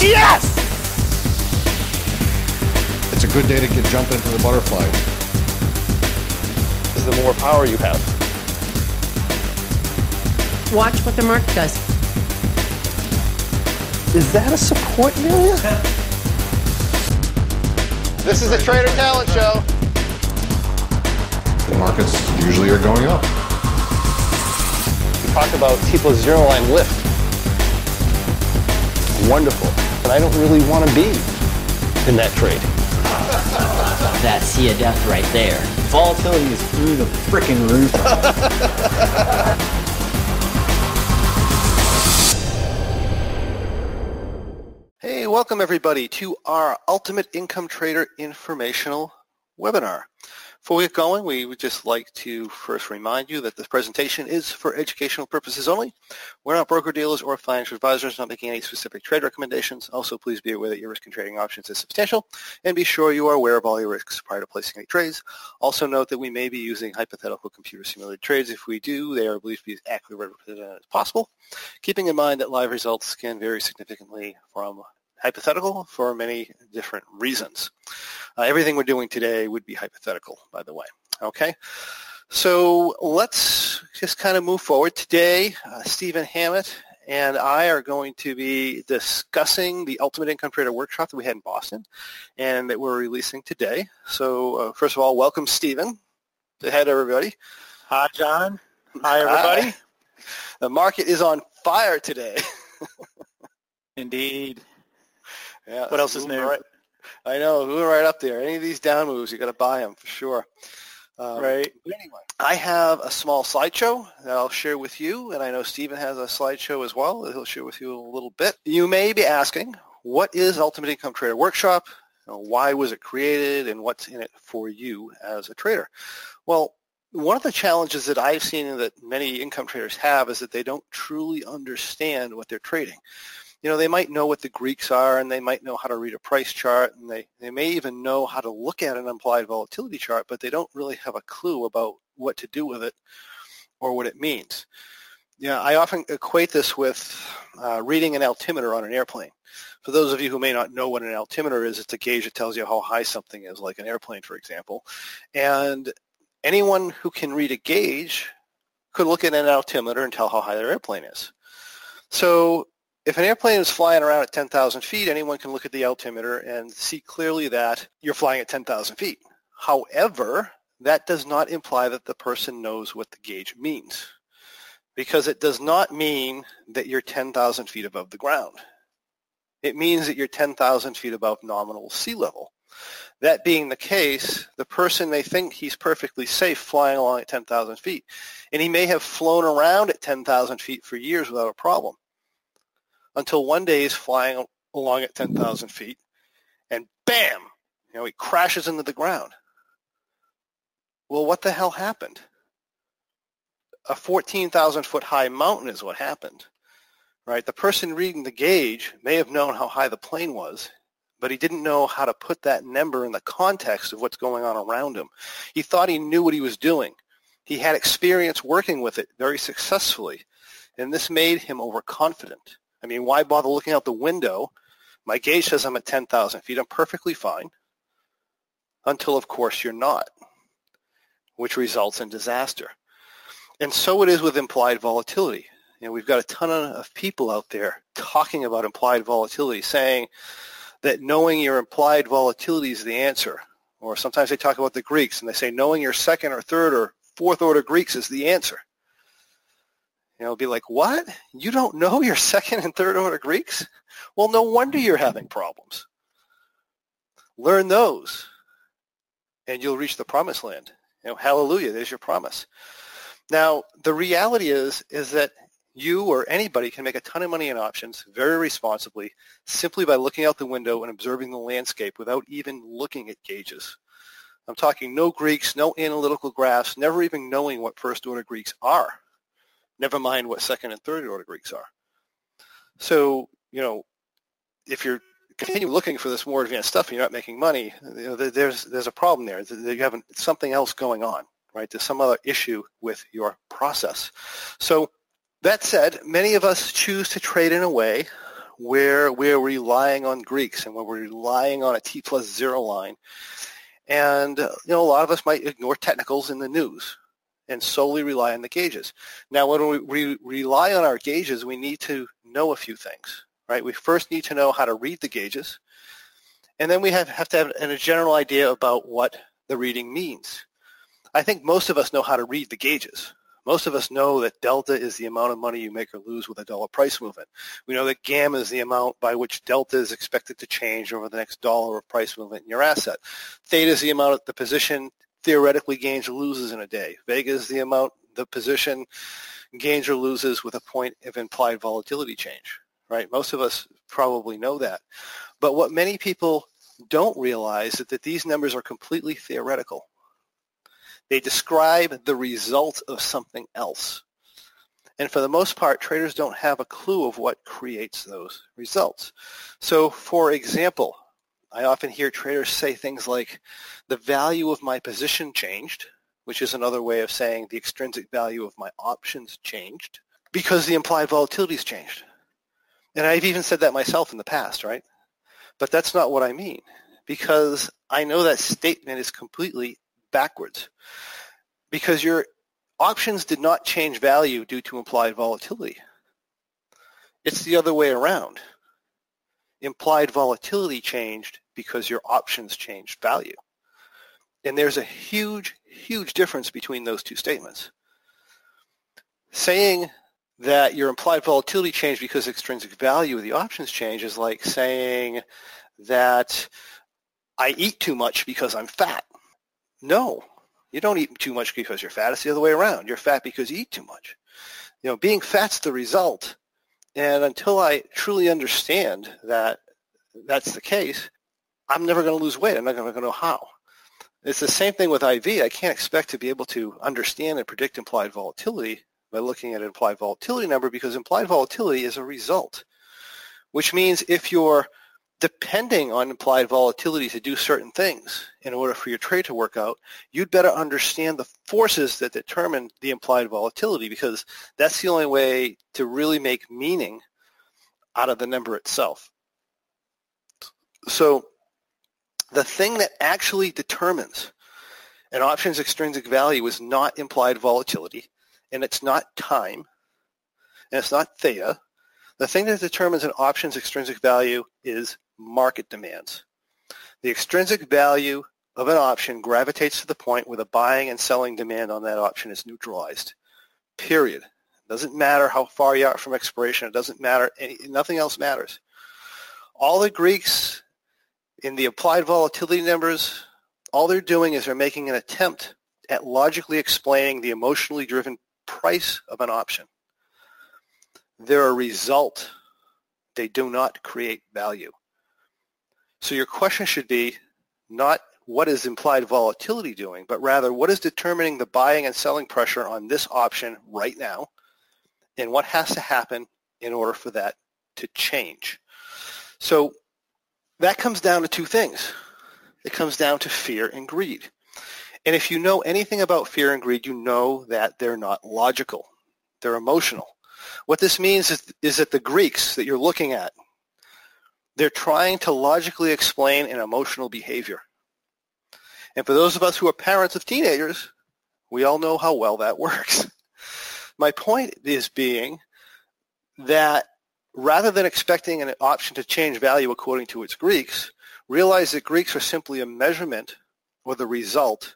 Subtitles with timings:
[0.00, 0.44] Yes!
[3.12, 4.86] It's a good day to get jump into the butterfly.
[7.08, 7.96] The more power you have.
[10.74, 11.74] Watch what the mark does.
[14.14, 15.56] Is that a support area?
[18.24, 19.62] This is the Trader Talent Show.
[21.72, 23.22] The markets usually are going up.
[25.24, 26.92] We talked about people's zero line lift.
[29.30, 29.77] Wonderful.
[30.08, 31.08] And I don't really want to be
[32.08, 32.62] in that trade.
[34.22, 35.60] That sea of death right there.
[35.90, 37.92] Volatility is through the freaking roof.
[45.00, 49.12] Hey, welcome everybody to our Ultimate Income Trader informational
[49.60, 50.04] webinar.
[50.60, 54.26] Before we get going, we would just like to first remind you that this presentation
[54.26, 55.94] is for educational purposes only.
[56.44, 59.88] We're not broker-dealers or financial advisors, not making any specific trade recommendations.
[59.88, 62.26] Also, please be aware that your risk in trading options is substantial,
[62.64, 65.22] and be sure you are aware of all your risks prior to placing any trades.
[65.60, 68.50] Also note that we may be using hypothetical computer-simulated trades.
[68.50, 71.30] If we do, they are believed to be as accurately represented as possible,
[71.80, 74.82] keeping in mind that live results can vary significantly from
[75.22, 77.70] hypothetical for many different reasons.
[78.36, 80.86] Uh, everything we're doing today would be hypothetical, by the way.
[81.22, 81.54] Okay?
[82.30, 84.94] So let's just kind of move forward.
[84.94, 86.74] Today, uh, Stephen Hammett
[87.08, 91.36] and I are going to be discussing the Ultimate Income Trader Workshop that we had
[91.36, 91.84] in Boston
[92.36, 93.88] and that we're releasing today.
[94.06, 95.98] So uh, first of all, welcome, Stephen.
[96.60, 97.34] Say hi to everybody.
[97.86, 98.60] Hi, John.
[99.00, 99.70] Hi, everybody.
[99.70, 99.74] Hi.
[100.60, 102.36] The market is on fire today.
[103.96, 104.60] Indeed.
[105.68, 106.40] Yeah, What else is new?
[106.40, 106.60] Right,
[107.24, 108.40] I know, moving right up there.
[108.40, 110.46] Any of these down moves, you got to buy them for sure.
[111.18, 111.72] Um, Right.
[111.86, 115.98] Anyway, I have a small slideshow that I'll share with you, and I know Stephen
[115.98, 118.56] has a slideshow as well that he'll share with you in a little bit.
[118.64, 121.86] You may be asking, what is Ultimate Income Trader Workshop?
[122.26, 125.88] Why was it created, and what's in it for you as a trader?
[126.46, 126.74] Well,
[127.12, 130.62] one of the challenges that I've seen that many income traders have is that they
[130.62, 132.98] don't truly understand what they're trading
[133.62, 135.96] you know, they might know what the Greeks are and they might know how to
[135.96, 139.08] read a price chart and they, they may even know how to look at an
[139.08, 142.84] implied volatility chart, but they don't really have a clue about what to do with
[142.84, 142.94] it
[143.80, 144.66] or what it means.
[145.38, 147.20] Yeah, I often equate this with
[147.62, 149.30] uh, reading an altimeter on an airplane.
[149.82, 152.24] For those of you who may not know what an altimeter is, it's a gauge
[152.24, 154.84] that tells you how high something is, like an airplane, for example.
[155.34, 155.92] And
[156.42, 158.28] anyone who can read a gauge
[158.92, 161.32] could look at an altimeter and tell how high their airplane is.
[162.10, 162.66] So
[163.08, 166.40] if an airplane is flying around at 10,000 feet, anyone can look at the altimeter
[166.40, 169.18] and see clearly that you're flying at 10,000 feet.
[169.58, 174.06] However, that does not imply that the person knows what the gauge means
[174.94, 178.56] because it does not mean that you're 10,000 feet above the ground.
[179.62, 182.52] It means that you're 10,000 feet above nominal sea level.
[183.22, 187.76] That being the case, the person may think he's perfectly safe flying along at 10,000
[187.78, 188.04] feet,
[188.52, 191.94] and he may have flown around at 10,000 feet for years without a problem
[193.18, 195.98] until one day he's flying along at 10,000 feet
[196.70, 197.40] and bam,
[197.88, 199.32] you know, he crashes into the ground.
[201.08, 202.20] Well, what the hell happened?
[203.88, 206.46] A 14,000 foot high mountain is what happened,
[207.26, 207.44] right?
[207.44, 210.70] The person reading the gauge may have known how high the plane was,
[211.18, 214.44] but he didn't know how to put that number in the context of what's going
[214.44, 215.08] on around him.
[215.54, 216.92] He thought he knew what he was doing.
[217.44, 220.20] He had experience working with it very successfully,
[220.76, 222.58] and this made him overconfident.
[222.82, 224.52] I mean, why bother looking out the window?
[225.04, 226.58] My gauge says I'm at 10,000 feet.
[226.58, 227.48] I'm perfectly fine
[228.86, 230.08] until, of course, you're not,
[231.36, 232.70] which results in disaster.
[233.60, 235.46] And so it is with implied volatility.
[235.80, 240.08] You know, we've got a ton of people out there talking about implied volatility, saying
[240.82, 243.40] that knowing your implied volatility is the answer.
[243.80, 246.74] Or sometimes they talk about the Greeks and they say knowing your second or third
[246.74, 248.60] or fourth order Greeks is the answer.
[250.18, 251.06] You know, it'll be like, what?
[251.32, 253.66] You don't know your second and third order Greeks?
[254.16, 255.86] Well, no wonder you're having problems.
[257.36, 258.26] Learn those,
[259.46, 260.72] and you'll reach the promised land.
[261.04, 262.46] You know, hallelujah, there's your promise.
[263.30, 265.30] Now, the reality is, is that
[265.74, 269.12] you or anybody can make a ton of money in options very responsibly
[269.46, 273.76] simply by looking out the window and observing the landscape without even looking at gauges.
[274.48, 278.94] I'm talking no Greeks, no analytical graphs, never even knowing what first order Greeks are
[279.78, 281.64] never mind what second and third order Greeks are.
[282.78, 283.84] So, you know,
[284.66, 285.00] if you're
[285.36, 288.64] continue looking for this more advanced stuff and you're not making money, you know, there's
[288.64, 289.40] there's a problem there.
[289.40, 291.70] You have something else going on, right?
[291.70, 294.12] There's some other issue with your process.
[294.58, 294.90] So
[295.42, 298.06] that said, many of us choose to trade in a way
[298.58, 302.96] where we're relying on Greeks and where we're relying on a T plus zero line.
[303.86, 306.98] And, you know, a lot of us might ignore technicals in the news
[307.48, 308.92] and solely rely on the gauges.
[309.30, 313.24] Now, when we re- rely on our gauges, we need to know a few things,
[313.48, 313.64] right?
[313.64, 315.58] We first need to know how to read the gauges,
[316.58, 319.16] and then we have, have to have a general idea about what
[319.48, 320.44] the reading means.
[321.14, 323.14] I think most of us know how to read the gauges.
[323.46, 326.28] Most of us know that delta is the amount of money you make or lose
[326.28, 327.28] with a dollar price movement.
[327.66, 331.08] We know that gamma is the amount by which delta is expected to change over
[331.08, 332.98] the next dollar of price movement in your asset.
[333.46, 334.90] Theta is the amount of the position
[335.28, 336.96] theoretically gains or loses in a day.
[337.06, 338.86] Vega is the amount the position
[339.58, 342.58] gains or loses with a point of implied volatility change,
[342.88, 343.12] right?
[343.12, 344.80] Most of us probably know that.
[345.38, 346.46] But what many people
[346.88, 349.86] don't realize is that these numbers are completely theoretical.
[351.10, 354.04] They describe the result of something else.
[354.98, 359.12] And for the most part, traders don't have a clue of what creates those results.
[359.60, 360.96] So for example,
[361.50, 363.40] I often hear traders say things like,
[363.88, 365.86] the value of my position changed,
[366.24, 370.00] which is another way of saying the extrinsic value of my options changed
[370.32, 372.04] because the implied volatility has changed.
[372.94, 374.82] And I've even said that myself in the past, right?
[375.58, 376.60] But that's not what I mean
[377.06, 379.78] because I know that statement is completely
[380.12, 380.68] backwards
[381.70, 382.26] because your
[382.78, 385.78] options did not change value due to implied volatility.
[387.24, 388.38] It's the other way around
[389.60, 393.34] implied volatility changed because your options changed value.
[394.44, 397.70] And there's a huge, huge difference between those two statements.
[399.30, 399.90] Saying
[400.38, 405.20] that your implied volatility changed because extrinsic value of the options change is like saying
[405.80, 406.48] that
[407.36, 409.04] I eat too much because I'm fat.
[409.82, 410.22] No,
[410.72, 412.12] you don't eat too much because you're fat.
[412.12, 412.88] It's the other way around.
[412.88, 414.16] You're fat because you eat too much.
[414.82, 416.36] You know, being fat's the result
[416.98, 419.60] and until I truly understand that
[420.26, 421.08] that's the case,
[421.68, 422.56] I'm never going to lose weight.
[422.56, 423.38] I'm not going to know how.
[424.24, 425.42] It's the same thing with IV.
[425.42, 428.80] I can't expect to be able to understand and predict implied volatility
[429.12, 432.64] by looking at an implied volatility number because implied volatility is a result,
[433.52, 434.66] which means if you're
[435.20, 439.56] depending on implied volatility to do certain things in order for your trade to work
[439.56, 439.78] out,
[440.12, 444.24] you'd better understand the forces that determine the implied volatility because
[444.56, 447.00] that's the only way to really make meaning
[447.96, 449.10] out of the number itself.
[450.86, 451.26] So
[452.32, 454.32] the thing that actually determines
[455.10, 458.04] an option's extrinsic value is not implied volatility,
[458.52, 459.64] and it's not time,
[460.70, 461.58] and it's not theta.
[462.18, 466.24] The thing that determines an option's extrinsic value is market demands.
[467.02, 468.22] The extrinsic value
[468.56, 471.98] of an option gravitates to the point where the buying and selling demand on that
[471.98, 473.14] option is neutralized.
[473.76, 474.22] Period.
[474.22, 476.68] It doesn't matter how far you are from expiration.
[476.68, 477.30] It doesn't matter.
[477.68, 478.58] Nothing else matters.
[479.54, 480.62] All the Greeks
[481.42, 483.24] in the implied volatility numbers,
[483.72, 485.54] all they're doing is they're making an attempt
[485.88, 489.66] at logically explaining the emotionally driven price of an option.
[491.18, 492.30] They're a result.
[493.14, 494.72] They do not create value.
[496.00, 497.16] So your question should be
[497.68, 502.26] not what is implied volatility doing, but rather what is determining the buying and selling
[502.26, 504.28] pressure on this option right now,
[505.16, 506.26] and what has to happen
[506.60, 507.34] in order for that
[507.76, 508.60] to change.
[509.40, 509.72] So
[510.60, 511.92] that comes down to two things.
[512.64, 514.28] It comes down to fear and greed.
[515.06, 518.88] And if you know anything about fear and greed, you know that they're not logical.
[519.40, 520.16] They're emotional.
[520.66, 523.32] What this means is, is that the Greeks that you're looking at,
[524.58, 527.60] they're trying to logically explain an emotional behavior.
[528.96, 530.90] And for those of us who are parents of teenagers,
[531.50, 533.08] we all know how well that works.
[533.96, 535.38] My point is being
[536.38, 536.84] that
[537.34, 540.90] rather than expecting an option to change value according to its Greeks,
[541.28, 543.36] realize that Greeks are simply a measurement
[543.84, 544.74] or the result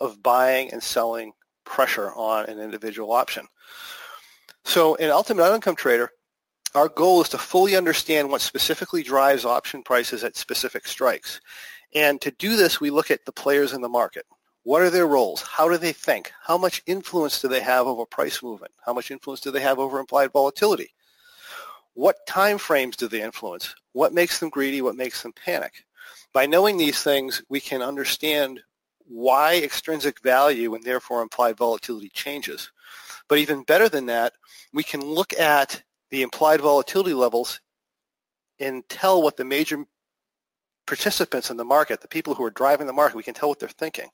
[0.00, 1.32] of buying and selling
[1.64, 3.46] pressure on an individual option.
[4.64, 6.10] So an Ultimate Income Trader,
[6.76, 11.40] our goal is to fully understand what specifically drives option prices at specific strikes.
[11.94, 14.26] And to do this, we look at the players in the market.
[14.64, 15.42] What are their roles?
[15.42, 16.32] How do they think?
[16.42, 18.72] How much influence do they have over price movement?
[18.84, 20.92] How much influence do they have over implied volatility?
[21.94, 23.74] What time frames do they influence?
[23.92, 24.82] What makes them greedy?
[24.82, 25.84] What makes them panic?
[26.34, 28.60] By knowing these things, we can understand
[29.06, 32.70] why extrinsic value and therefore implied volatility changes.
[33.28, 34.34] But even better than that,
[34.74, 37.60] we can look at the implied volatility levels
[38.58, 39.84] and tell what the major
[40.86, 43.58] participants in the market, the people who are driving the market, we can tell what
[43.58, 44.08] they're thinking,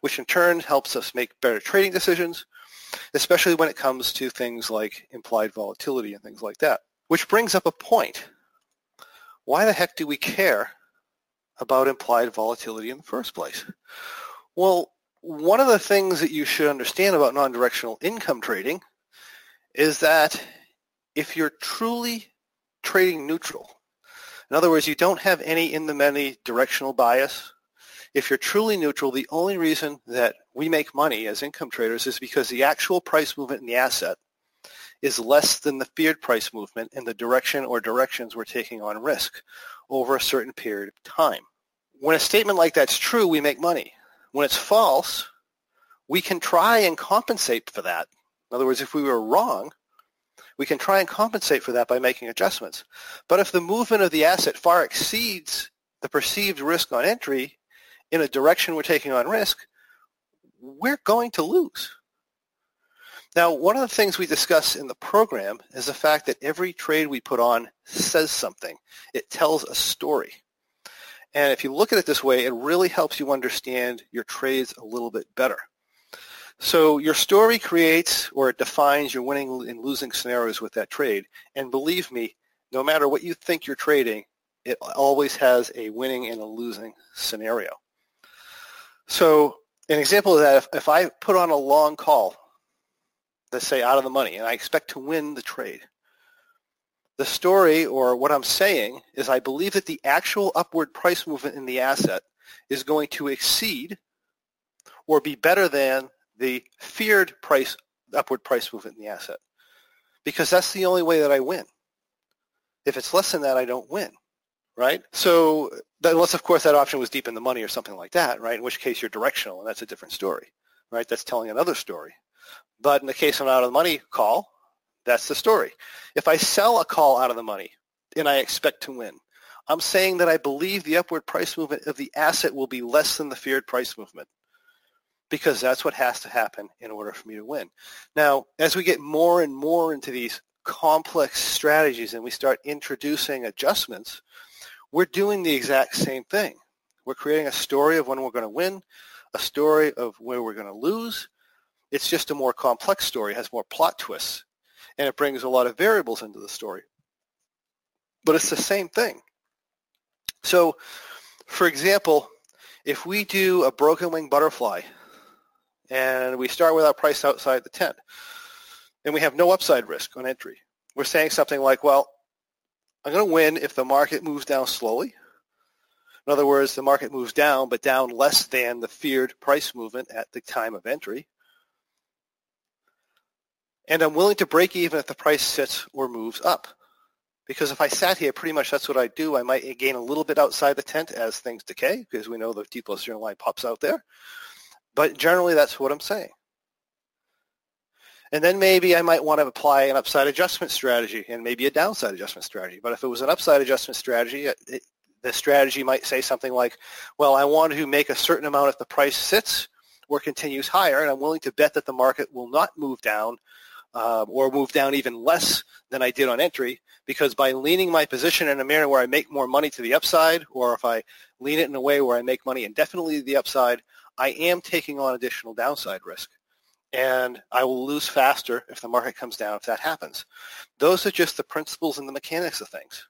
[0.00, 2.46] which in turn helps us make better trading decisions,
[3.14, 6.80] especially when it comes to things like implied volatility and things like that.
[7.08, 8.24] Which brings up a point,
[9.44, 10.70] why the heck do we care
[11.58, 13.64] about implied volatility in the first place?
[14.56, 18.80] Well, one of the things that you should understand about non-directional income trading
[19.74, 20.40] is that
[21.14, 22.32] if you're truly
[22.82, 23.70] trading neutral,
[24.50, 27.52] in other words, you don't have any in the many directional bias,
[28.14, 32.20] if you're truly neutral, the only reason that we make money as income traders is
[32.20, 34.16] because the actual price movement in the asset
[35.02, 39.02] is less than the feared price movement in the direction or directions we're taking on
[39.02, 39.42] risk
[39.90, 41.42] over a certain period of time.
[42.00, 43.92] When a statement like that's true, we make money.
[44.30, 45.28] When it's false,
[46.06, 48.06] we can try and compensate for that.
[48.50, 49.72] In other words, if we were wrong,
[50.58, 52.84] we can try and compensate for that by making adjustments.
[53.28, 55.70] But if the movement of the asset far exceeds
[56.02, 57.58] the perceived risk on entry
[58.10, 59.58] in a direction we're taking on risk,
[60.60, 61.90] we're going to lose.
[63.36, 66.72] Now, one of the things we discuss in the program is the fact that every
[66.72, 68.76] trade we put on says something.
[69.12, 70.34] It tells a story.
[71.34, 74.72] And if you look at it this way, it really helps you understand your trades
[74.78, 75.58] a little bit better.
[76.60, 81.26] So your story creates or it defines your winning and losing scenarios with that trade.
[81.54, 82.36] And believe me,
[82.72, 84.24] no matter what you think you're trading,
[84.64, 87.70] it always has a winning and a losing scenario.
[89.06, 89.56] So
[89.88, 92.34] an example of that, if, if I put on a long call,
[93.52, 95.82] let's say out of the money, and I expect to win the trade,
[97.18, 101.56] the story or what I'm saying is I believe that the actual upward price movement
[101.56, 102.22] in the asset
[102.68, 103.98] is going to exceed
[105.06, 107.76] or be better than the feared price
[108.14, 109.38] upward price movement in the asset
[110.24, 111.64] because that's the only way that I win.
[112.86, 114.10] If it's less than that, I don't win,
[114.76, 115.02] right?
[115.12, 115.70] So
[116.02, 118.58] unless, of course, that option was deep in the money or something like that, right?
[118.58, 120.48] In which case you're directional, and that's a different story,
[120.90, 121.08] right?
[121.08, 122.14] That's telling another story.
[122.80, 124.46] But in the case of an out of the money call,
[125.06, 125.72] that's the story.
[126.14, 127.70] If I sell a call out of the money
[128.16, 129.14] and I expect to win,
[129.68, 133.16] I'm saying that I believe the upward price movement of the asset will be less
[133.16, 134.28] than the feared price movement
[135.34, 137.68] because that's what has to happen in order for me to win.
[138.14, 143.44] Now, as we get more and more into these complex strategies and we start introducing
[143.44, 144.22] adjustments,
[144.92, 146.54] we're doing the exact same thing.
[147.04, 148.80] We're creating a story of when we're going to win,
[149.34, 151.28] a story of where we're going to lose.
[151.90, 154.44] It's just a more complex story, it has more plot twists,
[154.98, 156.82] and it brings a lot of variables into the story.
[158.24, 159.20] But it's the same thing.
[160.44, 160.76] So,
[161.46, 162.28] for example,
[162.84, 164.82] if we do a broken wing butterfly
[165.94, 167.94] and we start with our price outside the tent
[169.04, 170.58] and we have no upside risk on entry,
[170.96, 172.08] we're saying something like, well,
[173.04, 175.14] I'm going to win if the market moves down slowly.
[176.26, 180.08] In other words, the market moves down, but down less than the feared price movement
[180.12, 181.28] at the time of entry.
[183.86, 186.66] And I'm willing to break even if the price sits or moves up.
[187.46, 189.36] Because if I sat here, pretty much that's what I do.
[189.36, 192.52] I might gain a little bit outside the tent as things decay, because we know
[192.52, 194.02] the T plus zero line pops out there.
[194.94, 196.30] But generally, that's what I'm saying.
[198.32, 201.70] And then maybe I might want to apply an upside adjustment strategy and maybe a
[201.70, 202.80] downside adjustment strategy.
[202.82, 204.82] But if it was an upside adjustment strategy, it,
[205.22, 206.78] the strategy might say something like,
[207.18, 209.68] well, I want to make a certain amount if the price sits
[210.08, 213.38] or continues higher, and I'm willing to bet that the market will not move down
[213.94, 218.04] uh, or move down even less than I did on entry because by leaning my
[218.04, 221.02] position in a manner where I make more money to the upside or if I
[221.40, 223.82] lean it in a way where I make money indefinitely to the upside,
[224.18, 226.30] I am taking on additional downside risk.
[226.92, 230.26] And I will lose faster if the market comes down if that happens.
[230.78, 233.06] Those are just the principles and the mechanics of things.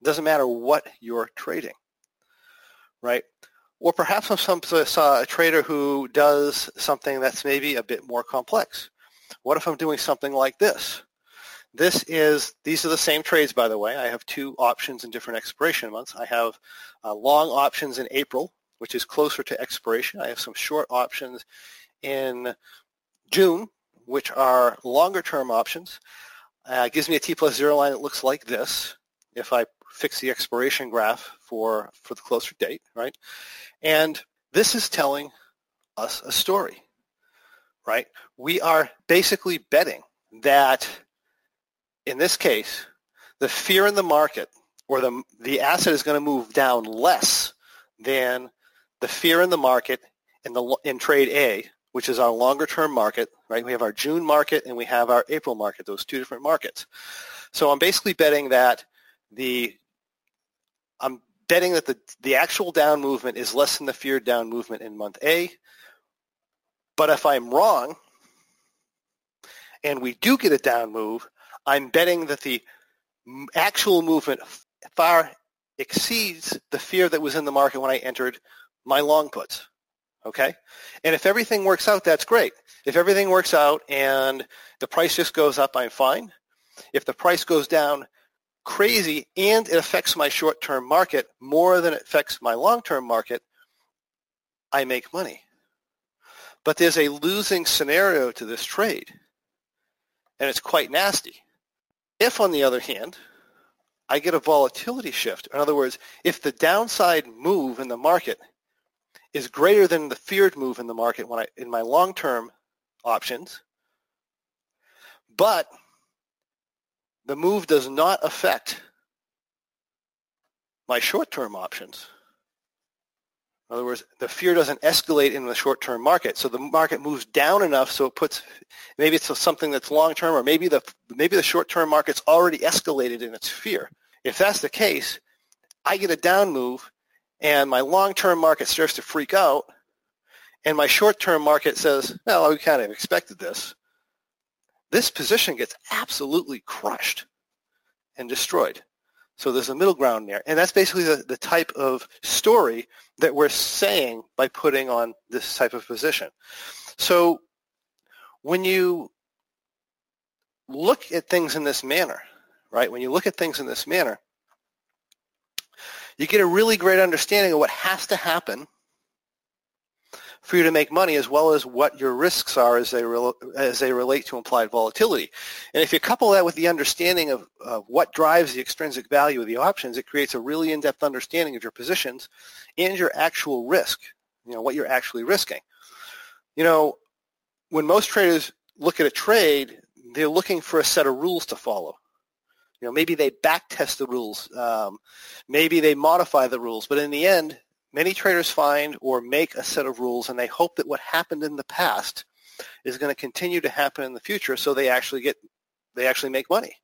[0.00, 1.72] It doesn't matter what you're trading,
[3.02, 3.24] right?
[3.80, 8.22] Or perhaps I'm some, saw a trader who does something that's maybe a bit more
[8.22, 8.90] complex.
[9.42, 11.02] What if I'm doing something like this?
[11.72, 13.96] This is, these are the same trades, by the way.
[13.96, 16.14] I have two options in different expiration months.
[16.16, 16.58] I have
[17.04, 20.20] uh, long options in April, which is closer to expiration.
[20.20, 21.44] I have some short options
[22.02, 22.54] in
[23.30, 23.68] June,
[24.06, 26.00] which are longer term options.
[26.66, 28.96] Uh, gives me a T plus zero line that looks like this
[29.34, 33.16] if I fix the expiration graph for, for the closer date, right?
[33.82, 34.20] And
[34.52, 35.30] this is telling
[35.96, 36.82] us a story
[37.88, 38.06] right?
[38.36, 40.02] We are basically betting
[40.42, 40.86] that
[42.04, 42.86] in this case,
[43.40, 44.50] the fear in the market
[44.88, 47.54] or the, the asset is going to move down less
[47.98, 48.50] than
[49.00, 50.00] the fear in the market
[50.44, 53.64] in, the, in trade A, which is our longer term market, right?
[53.64, 56.86] We have our June market and we have our April market, those two different markets.
[57.52, 58.84] So I'm basically betting that
[59.32, 59.74] the,
[61.00, 64.82] I'm betting that the, the actual down movement is less than the feared down movement
[64.82, 65.50] in month A
[66.98, 67.94] but if I'm wrong
[69.84, 71.26] and we do get a down move,
[71.64, 72.60] I'm betting that the
[73.54, 74.40] actual movement
[74.96, 75.30] far
[75.78, 78.40] exceeds the fear that was in the market when I entered
[78.84, 79.66] my long puts.
[80.26, 80.54] Okay?
[81.04, 82.52] And if everything works out, that's great.
[82.84, 84.46] If everything works out and
[84.80, 86.32] the price just goes up, I'm fine.
[86.92, 88.06] If the price goes down
[88.64, 93.42] crazy and it affects my short-term market more than it affects my long-term market,
[94.72, 95.40] I make money.
[96.64, 99.10] But there's a losing scenario to this trade,
[100.38, 101.36] and it's quite nasty.
[102.20, 103.16] If, on the other hand,
[104.08, 108.38] I get a volatility shift, in other words, if the downside move in the market
[109.32, 112.50] is greater than the feared move in the market when I in my long-term
[113.04, 113.62] options,
[115.36, 115.68] but
[117.26, 118.80] the move does not affect
[120.88, 122.06] my short-term options.
[123.68, 126.38] In other words, the fear doesn't escalate in the short-term market.
[126.38, 128.42] So the market moves down enough so it puts,
[128.96, 130.80] maybe it's something that's long-term or maybe the,
[131.14, 133.90] maybe the short-term market's already escalated in its fear.
[134.24, 135.20] If that's the case,
[135.84, 136.90] I get a down move
[137.40, 139.66] and my long-term market starts to freak out
[140.64, 143.74] and my short-term market says, well, we kind of expected this.
[144.90, 147.26] This position gets absolutely crushed
[148.16, 148.82] and destroyed.
[149.36, 150.42] So there's a middle ground there.
[150.46, 155.56] And that's basically the, the type of story that we're saying by putting on this
[155.56, 156.28] type of position.
[156.96, 157.40] So
[158.42, 159.10] when you
[160.68, 162.20] look at things in this manner,
[162.72, 164.18] right, when you look at things in this manner,
[166.18, 168.66] you get a really great understanding of what has to happen
[170.42, 173.32] for you to make money as well as what your risks are as they, re-
[173.56, 175.30] as they relate to implied volatility.
[175.74, 179.40] And if you couple that with the understanding of, of what drives the extrinsic value
[179.40, 182.28] of the options, it creates a really in-depth understanding of your positions
[182.78, 184.00] and your actual risk,
[184.46, 185.60] you know, what you're actually risking.
[186.56, 186.98] You know,
[187.70, 189.80] when most traders look at a trade,
[190.14, 191.96] they're looking for a set of rules to follow.
[192.80, 194.54] You know, maybe they back test the rules.
[194.56, 194.98] Um,
[195.48, 196.86] maybe they modify the rules.
[196.86, 197.58] But in the end,
[197.92, 201.42] Many traders find or make a set of rules and they hope that what happened
[201.42, 202.24] in the past
[202.84, 205.36] is going to continue to happen in the future so they actually get
[205.94, 206.76] they actually make money,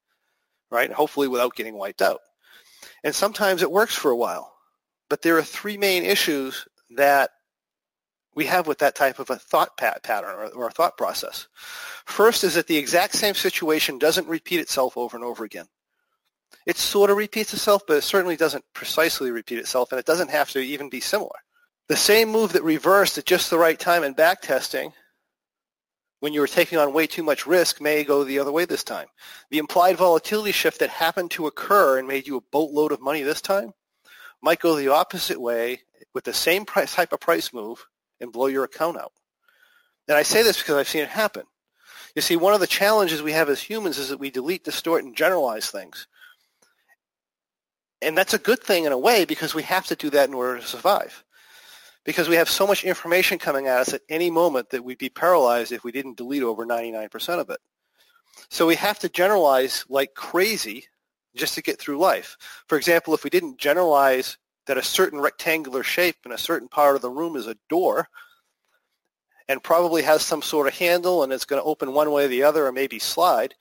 [0.70, 0.90] right?
[0.90, 2.20] Hopefully without getting wiped out.
[3.04, 4.54] And sometimes it works for a while.
[5.11, 7.30] But there are three main issues that
[8.35, 11.46] we have with that type of a thought pat- pattern or, or a thought process.
[12.07, 15.66] First is that the exact same situation doesn't repeat itself over and over again
[16.67, 20.31] it sort of repeats itself, but it certainly doesn't precisely repeat itself, and it doesn't
[20.31, 21.37] have to even be similar.
[21.88, 24.93] The same move that reversed at just the right time in backtesting
[26.21, 28.83] when you were taking on way too much risk may go the other way this
[28.83, 29.09] time.
[29.51, 33.23] The implied volatility shift that happened to occur and made you a boatload of money
[33.23, 33.75] this time
[34.40, 35.83] might go the opposite way
[36.14, 37.85] with the same price, type of price move
[38.21, 39.12] and blow your account out.
[40.09, 41.45] And I say this because I've seen it happen.
[42.14, 45.05] You see, one of the challenges we have as humans is that we delete, distort,
[45.05, 46.07] and generalize things
[48.05, 50.35] and that's a good thing in a way because we have to do that in
[50.35, 51.25] order to survive.
[52.05, 55.09] Because we have so much information coming at us at any moment that we'd be
[55.09, 57.61] paralyzed if we didn't delete over 99% of it.
[58.51, 60.87] So we have to generalize like crazy
[61.35, 62.37] just to get through life.
[62.69, 64.37] For example, if we didn't generalize
[64.67, 68.09] that a certain rectangular shape in a certain part of the room is a door
[69.49, 72.29] and probably has some sort of handle and it's going to open one way or
[72.29, 73.55] the other or maybe slide,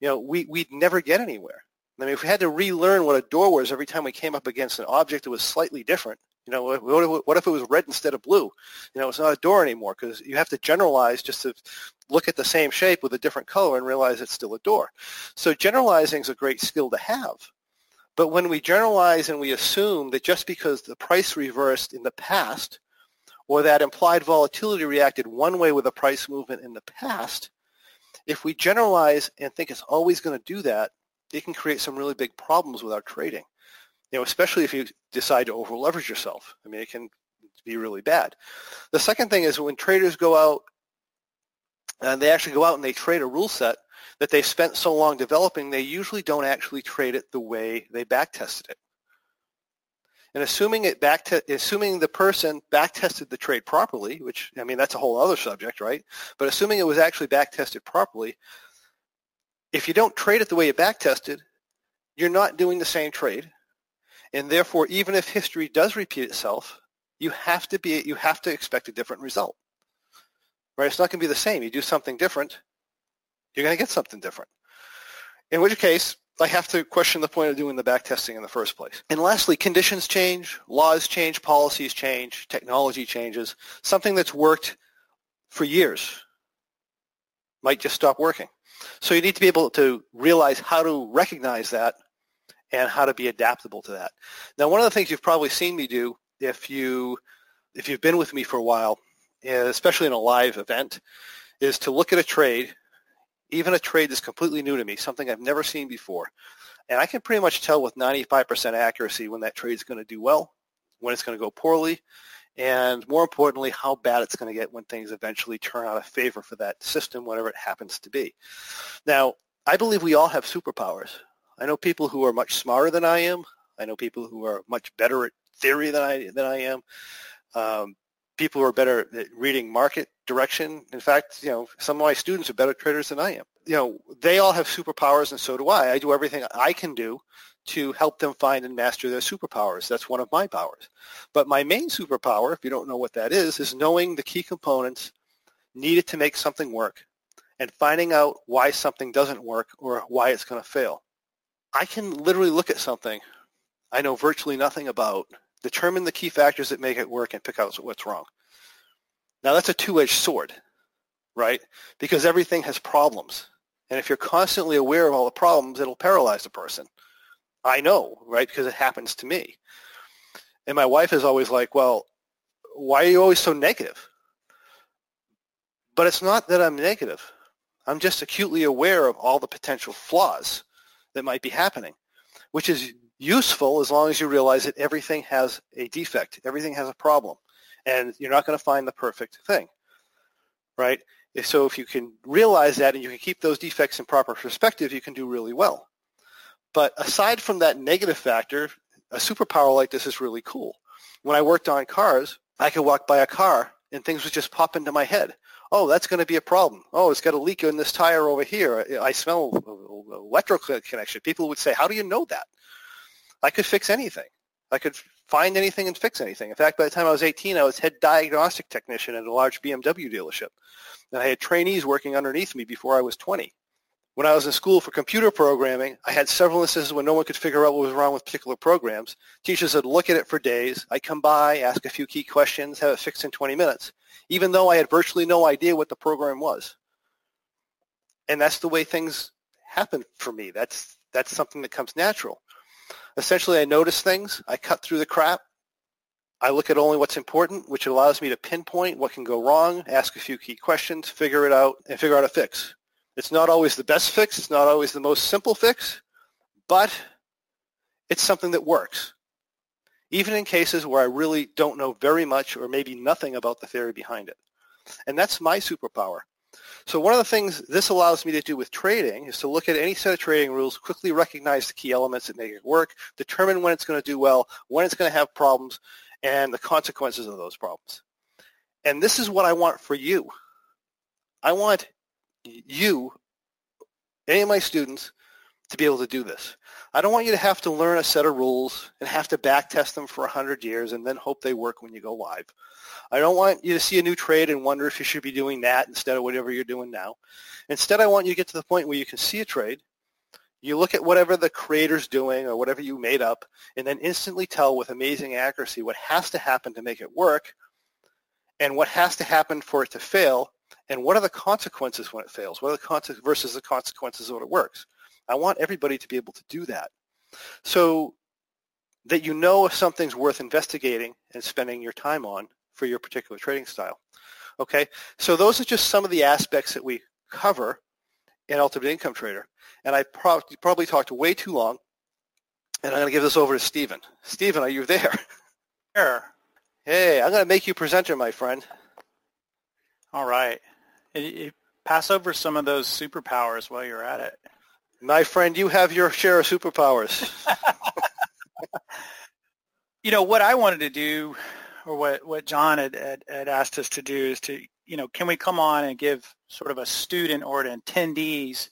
[0.00, 1.62] you know, we, we'd never get anywhere.
[1.98, 4.34] I mean, if we had to relearn what a door was every time we came
[4.34, 7.84] up against an object that was slightly different, you know, what if it was red
[7.86, 8.50] instead of blue?
[8.94, 11.52] You know, it's not a door anymore because you have to generalize just to
[12.08, 14.90] look at the same shape with a different color and realize it's still a door.
[15.36, 17.36] So generalizing is a great skill to have.
[18.16, 22.12] But when we generalize and we assume that just because the price reversed in the
[22.12, 22.80] past
[23.46, 27.50] or that implied volatility reacted one way with a price movement in the past,
[28.26, 30.92] if we generalize and think it's always going to do that,
[31.32, 33.44] it can create some really big problems with our trading.
[34.12, 36.54] You know, especially if you decide to over leverage yourself.
[36.64, 37.08] I mean, it can
[37.64, 38.34] be really bad.
[38.92, 40.62] The second thing is when traders go out
[42.00, 43.76] and they actually go out and they trade a rule set
[44.20, 48.04] that they've spent so long developing, they usually don't actually trade it the way they
[48.04, 48.78] back tested it.
[50.34, 54.78] And assuming it back assuming the person back tested the trade properly, which I mean
[54.78, 56.04] that's a whole other subject, right?
[56.38, 58.36] But assuming it was actually back tested properly,
[59.72, 61.42] if you don't trade it the way you back tested,
[62.16, 63.50] you're not doing the same trade.
[64.32, 66.80] And therefore, even if history does repeat itself,
[67.18, 69.56] you have to be you have to expect a different result.
[70.76, 70.86] Right?
[70.86, 71.62] It's not going to be the same.
[71.62, 72.60] You do something different,
[73.54, 74.50] you're going to get something different.
[75.50, 78.42] In which case, I have to question the point of doing the back testing in
[78.42, 79.02] the first place.
[79.10, 83.56] And lastly, conditions change, laws change, policies change, technology changes.
[83.82, 84.76] Something that's worked
[85.48, 86.22] for years
[87.62, 88.46] might just stop working.
[89.00, 91.94] So you need to be able to realize how to recognize that
[92.72, 94.12] and how to be adaptable to that.
[94.58, 97.18] Now, one of the things you've probably seen me do if you
[97.74, 98.98] if you've been with me for a while,
[99.44, 101.00] especially in a live event,
[101.60, 102.74] is to look at a trade,
[103.50, 106.28] even a trade that's completely new to me, something I've never seen before.
[106.88, 110.04] And I can pretty much tell with 95% accuracy when that trade is going to
[110.04, 110.52] do well,
[111.00, 112.00] when it's going to go poorly,
[112.58, 116.04] and more importantly, how bad it's going to get when things eventually turn out of
[116.04, 118.34] favor for that system, whatever it happens to be.
[119.06, 121.10] Now, I believe we all have superpowers.
[121.58, 123.44] I know people who are much smarter than I am.
[123.78, 126.80] I know people who are much better at theory than I than I am.
[127.54, 127.96] Um,
[128.36, 130.84] people who are better at reading market direction.
[130.92, 133.44] In fact, you know, some of my students are better traders than I am.
[133.66, 135.92] You know, they all have superpowers, and so do I.
[135.92, 137.20] I do everything I can do
[137.68, 139.88] to help them find and master their superpowers.
[139.88, 140.88] That's one of my powers.
[141.32, 144.42] But my main superpower, if you don't know what that is, is knowing the key
[144.42, 145.12] components
[145.74, 147.04] needed to make something work
[147.60, 151.02] and finding out why something doesn't work or why it's going to fail.
[151.74, 153.20] I can literally look at something
[153.90, 155.28] I know virtually nothing about,
[155.62, 158.24] determine the key factors that make it work, and pick out what's wrong.
[159.42, 160.52] Now that's a two-edged sword,
[161.34, 161.60] right?
[161.98, 163.48] Because everything has problems.
[163.90, 166.86] And if you're constantly aware of all the problems, it'll paralyze a person.
[167.64, 168.48] I know, right?
[168.48, 169.58] Because it happens to me.
[170.66, 172.06] And my wife is always like, well,
[172.74, 174.08] why are you always so negative?
[175.94, 177.32] But it's not that I'm negative.
[177.86, 180.62] I'm just acutely aware of all the potential flaws
[181.14, 181.94] that might be happening,
[182.52, 186.38] which is useful as long as you realize that everything has a defect.
[186.44, 187.36] Everything has a problem.
[187.86, 189.66] And you're not going to find the perfect thing,
[190.76, 191.00] right?
[191.42, 194.92] So if you can realize that and you can keep those defects in proper perspective,
[194.92, 195.88] you can do really well.
[196.78, 198.70] But aside from that negative factor,
[199.10, 200.76] a superpower like this is really cool.
[201.24, 204.52] When I worked on cars, I could walk by a car and things would just
[204.52, 205.34] pop into my head.
[205.72, 206.84] Oh, that's going to be a problem.
[206.92, 208.86] Oh, it's got a leak in this tire over here.
[209.02, 209.50] I smell
[210.08, 211.20] electrical connection.
[211.20, 212.46] People would say, how do you know that?
[213.42, 214.28] I could fix anything.
[214.70, 214.94] I could
[215.26, 216.50] find anything and fix anything.
[216.50, 219.34] In fact, by the time I was 18, I was head diagnostic technician at a
[219.34, 220.50] large BMW dealership.
[221.10, 223.52] And I had trainees working underneath me before I was 20.
[224.18, 227.24] When I was in school for computer programming, I had several instances when no one
[227.24, 229.14] could figure out what was wrong with particular programs.
[229.44, 230.84] Teachers would look at it for days.
[230.90, 233.92] I'd come by, ask a few key questions, have it fixed in 20 minutes,
[234.28, 236.74] even though I had virtually no idea what the program was.
[238.28, 239.30] And that's the way things
[239.64, 240.50] happen for me.
[240.50, 242.42] That's, that's something that comes natural.
[243.16, 244.42] Essentially, I notice things.
[244.48, 245.42] I cut through the crap.
[246.40, 249.84] I look at only what's important, which allows me to pinpoint what can go wrong,
[249.86, 252.74] ask a few key questions, figure it out, and figure out a fix.
[253.18, 254.38] It's not always the best fix.
[254.38, 256.00] It's not always the most simple fix,
[256.68, 256.96] but
[258.08, 259.12] it's something that works.
[260.12, 263.66] Even in cases where I really don't know very much or maybe nothing about the
[263.66, 264.36] theory behind it.
[265.08, 266.20] And that's my superpower.
[266.86, 269.68] So one of the things this allows me to do with trading is to look
[269.68, 272.94] at any set of trading rules, quickly recognize the key elements that make it work,
[273.16, 275.80] determine when it's going to do well, when it's going to have problems,
[276.22, 278.02] and the consequences of those problems.
[278.84, 280.30] And this is what I want for you.
[281.42, 281.88] I want
[282.66, 283.12] you,
[284.26, 285.12] any of my students,
[285.70, 286.56] to be able to do this.
[286.94, 289.38] I don't want you to have to learn a set of rules and have to
[289.38, 292.46] back test them for 100 years and then hope they work when you go live.
[293.10, 295.32] I don't want you to see a new trade and wonder if you should be
[295.32, 297.16] doing that instead of whatever you're doing now.
[297.68, 299.80] Instead, I want you to get to the point where you can see a trade,
[300.62, 303.44] you look at whatever the creator's doing or whatever you made up,
[303.76, 307.52] and then instantly tell with amazing accuracy what has to happen to make it work
[308.58, 310.50] and what has to happen for it to fail
[310.88, 312.62] and what are the consequences when it fails?
[312.62, 314.86] What are the consequences versus the consequences when it works?
[315.28, 316.90] I want everybody to be able to do that.
[317.64, 318.14] So
[319.06, 323.38] that you know if something's worth investigating and spending your time on for your particular
[323.38, 323.98] trading style.
[324.60, 324.86] Okay,
[325.18, 327.80] so those are just some of the aspects that we cover
[328.48, 329.46] in Ultimate Income Trader.
[329.84, 331.78] And I pro- probably talked way too long,
[332.82, 334.00] and I'm going to give this over to Stephen.
[334.22, 335.14] Stephen, are you there?
[335.94, 336.22] Here.
[336.84, 338.64] Hey, I'm going to make you presenter, my friend.
[340.12, 340.58] All right.
[341.84, 344.34] Pass over some of those superpowers while you're at it.
[345.00, 347.30] My friend, you have your share of superpowers.
[350.02, 351.36] you know, what I wanted to do,
[351.86, 355.08] or what, what John had, had, had, asked us to do is to, you know,
[355.08, 358.70] can we come on and give sort of a student or an attendee's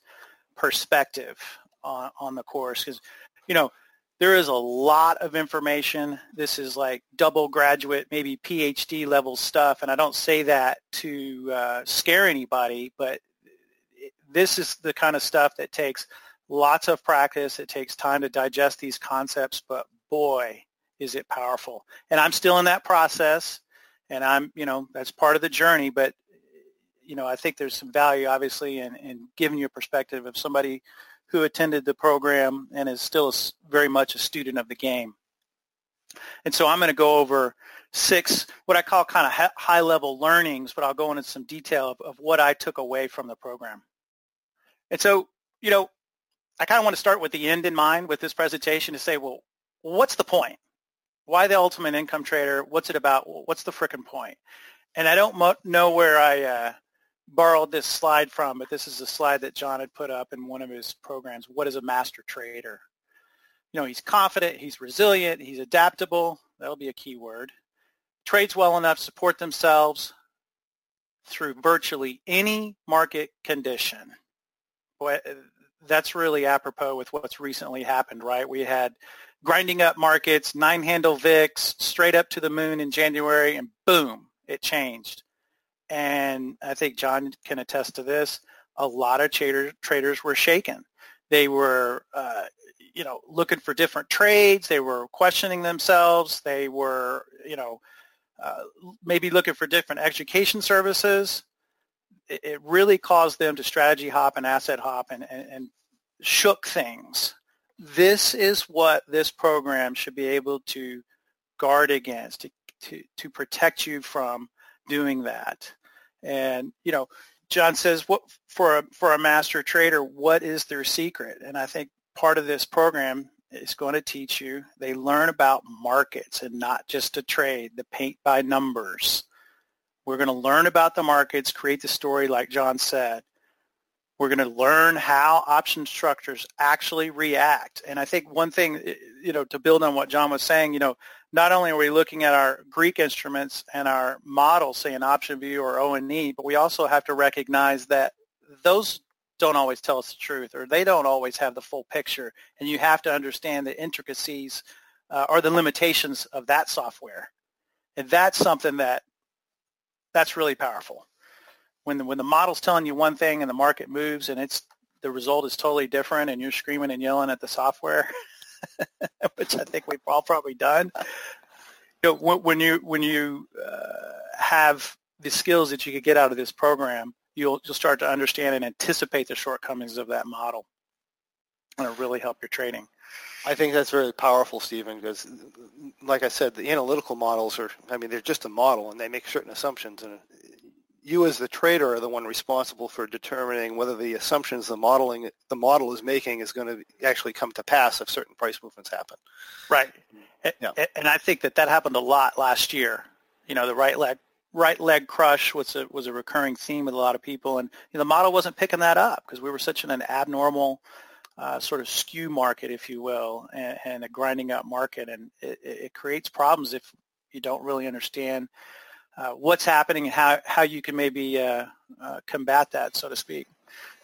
[0.57, 1.37] perspective
[1.85, 2.85] on, on the course?
[2.85, 3.01] Because,
[3.47, 3.71] you know,
[4.19, 6.19] there is a lot of information.
[6.35, 9.83] This is like double graduate, maybe PhD level stuff.
[9.83, 13.21] And I don't say that to uh, scare anybody, but
[14.33, 16.07] this is the kind of stuff that takes
[16.49, 17.59] lots of practice.
[17.59, 20.63] It takes time to digest these concepts, but boy,
[20.99, 21.85] is it powerful.
[22.11, 23.61] And I'm still in that process
[24.09, 26.15] and I'm, you know, that's part of the journey, but
[27.05, 30.37] you know, I think there's some value obviously in, in giving you a perspective of
[30.37, 30.83] somebody
[31.31, 33.33] who attended the program and is still a,
[33.69, 35.15] very much a student of the game.
[36.45, 37.55] And so I'm going to go over
[37.93, 42.01] six, what I call kind of high-level learnings, but I'll go into some detail of,
[42.01, 43.83] of what I took away from the program.
[44.91, 45.29] And so,
[45.61, 45.91] you know,
[46.61, 48.99] I kind of want to start with the end in mind with this presentation to
[48.99, 49.41] say, well,
[49.83, 50.59] what's the point?
[51.25, 52.63] Why the ultimate income trader?
[52.63, 53.25] What's it about?
[53.27, 54.39] What's the frickin' point?
[54.95, 56.73] And I don't mo- know where I uh,
[57.29, 60.47] borrowed this slide from, but this is a slide that John had put up in
[60.47, 61.47] one of his programs.
[61.49, 62.81] What is a master trader?
[63.73, 66.41] You know, he's confident, he's resilient, he's adaptable.
[66.59, 67.53] That'll be a key word.
[68.25, 70.15] Trades well enough, support themselves
[71.27, 74.13] through virtually any market condition.
[74.99, 75.19] Boy,
[75.87, 78.49] that's really apropos with what's recently happened, right?
[78.49, 78.95] We had
[79.45, 84.29] grinding up markets, nine handle VIX, straight up to the moon in January, and boom,
[84.49, 85.23] it changed.
[85.91, 88.41] And I think John can attest to this.
[88.77, 90.85] A lot of trader, traders were shaken.
[91.31, 92.45] They were, uh,
[92.95, 94.69] you know, looking for different trades.
[94.69, 96.41] They were questioning themselves.
[96.43, 97.81] They were, you know,
[98.43, 98.63] uh,
[99.05, 101.45] maybe looking for different education services.
[102.29, 105.69] It, it, really caused them to strategy hop and asset hop and, and, and
[106.21, 107.35] shook things.
[107.79, 111.03] This is what this program should be able to
[111.59, 112.51] guard against, to,
[112.83, 114.49] to, to protect you from
[114.89, 115.73] doing that.
[116.27, 117.09] And, you know,
[117.49, 121.39] John says, what for a, for a master trader, what is their secret?
[121.45, 124.65] And I think part of this program is going to teach you.
[124.81, 129.23] They learn about markets and not just to trade, the paint by numbers.
[130.05, 133.23] We're going to learn about the markets, create the story like John said.
[134.19, 137.83] We're going to learn how option structures actually react.
[137.87, 138.81] And I think one thing,
[139.23, 140.97] you know, to build on what John was saying, you know,
[141.37, 145.63] not only are we looking at our Greek instruments and our models, say an OptionVue
[145.63, 148.15] or O&E, but we also have to recognize that
[148.65, 149.01] those
[149.39, 152.33] don't always tell us the truth or they don't always have the full picture.
[152.59, 154.65] And you have to understand the intricacies
[155.11, 157.29] uh, or the limitations of that software.
[157.99, 159.03] And that's something that
[160.15, 161.07] that's really powerful
[161.85, 164.63] when the, when the model's telling you one thing and the market moves and it's
[165.03, 168.09] the result is totally different and you're screaming and yelling at the software,
[169.37, 170.91] which I think we've all probably done.
[172.03, 176.31] You know, when, you when you uh, have the skills that you could get out
[176.31, 180.67] of this program, you'll you'll start to understand and anticipate the shortcomings of that model,
[181.79, 182.87] and it'll really help your trading.
[183.47, 185.29] I think that's very powerful, Stephen, because,
[186.03, 189.09] like I said, the analytical models are, I mean, they're just a model, and they
[189.09, 190.19] make certain assumptions, and
[191.07, 195.31] you as the trader are the one responsible for determining whether the assumptions the modeling
[195.49, 198.91] the model is making is going to actually come to pass if certain price movements
[198.91, 199.17] happen.
[199.71, 199.89] Right.
[200.61, 200.73] Yeah.
[200.97, 203.05] And I think that that happened a lot last year.
[203.47, 204.19] You know, the right leg
[204.53, 207.71] right leg crush was a was a recurring theme with a lot of people, and
[207.93, 210.81] you know, the model wasn't picking that up because we were such an abnormal
[211.39, 215.31] uh, sort of skew market, if you will, and, and a grinding up market, and
[215.41, 216.93] it, it creates problems if
[217.31, 218.49] you don't really understand
[219.17, 221.67] uh, what's happening and how, how you can maybe uh,
[222.01, 223.47] uh, combat that, so to speak.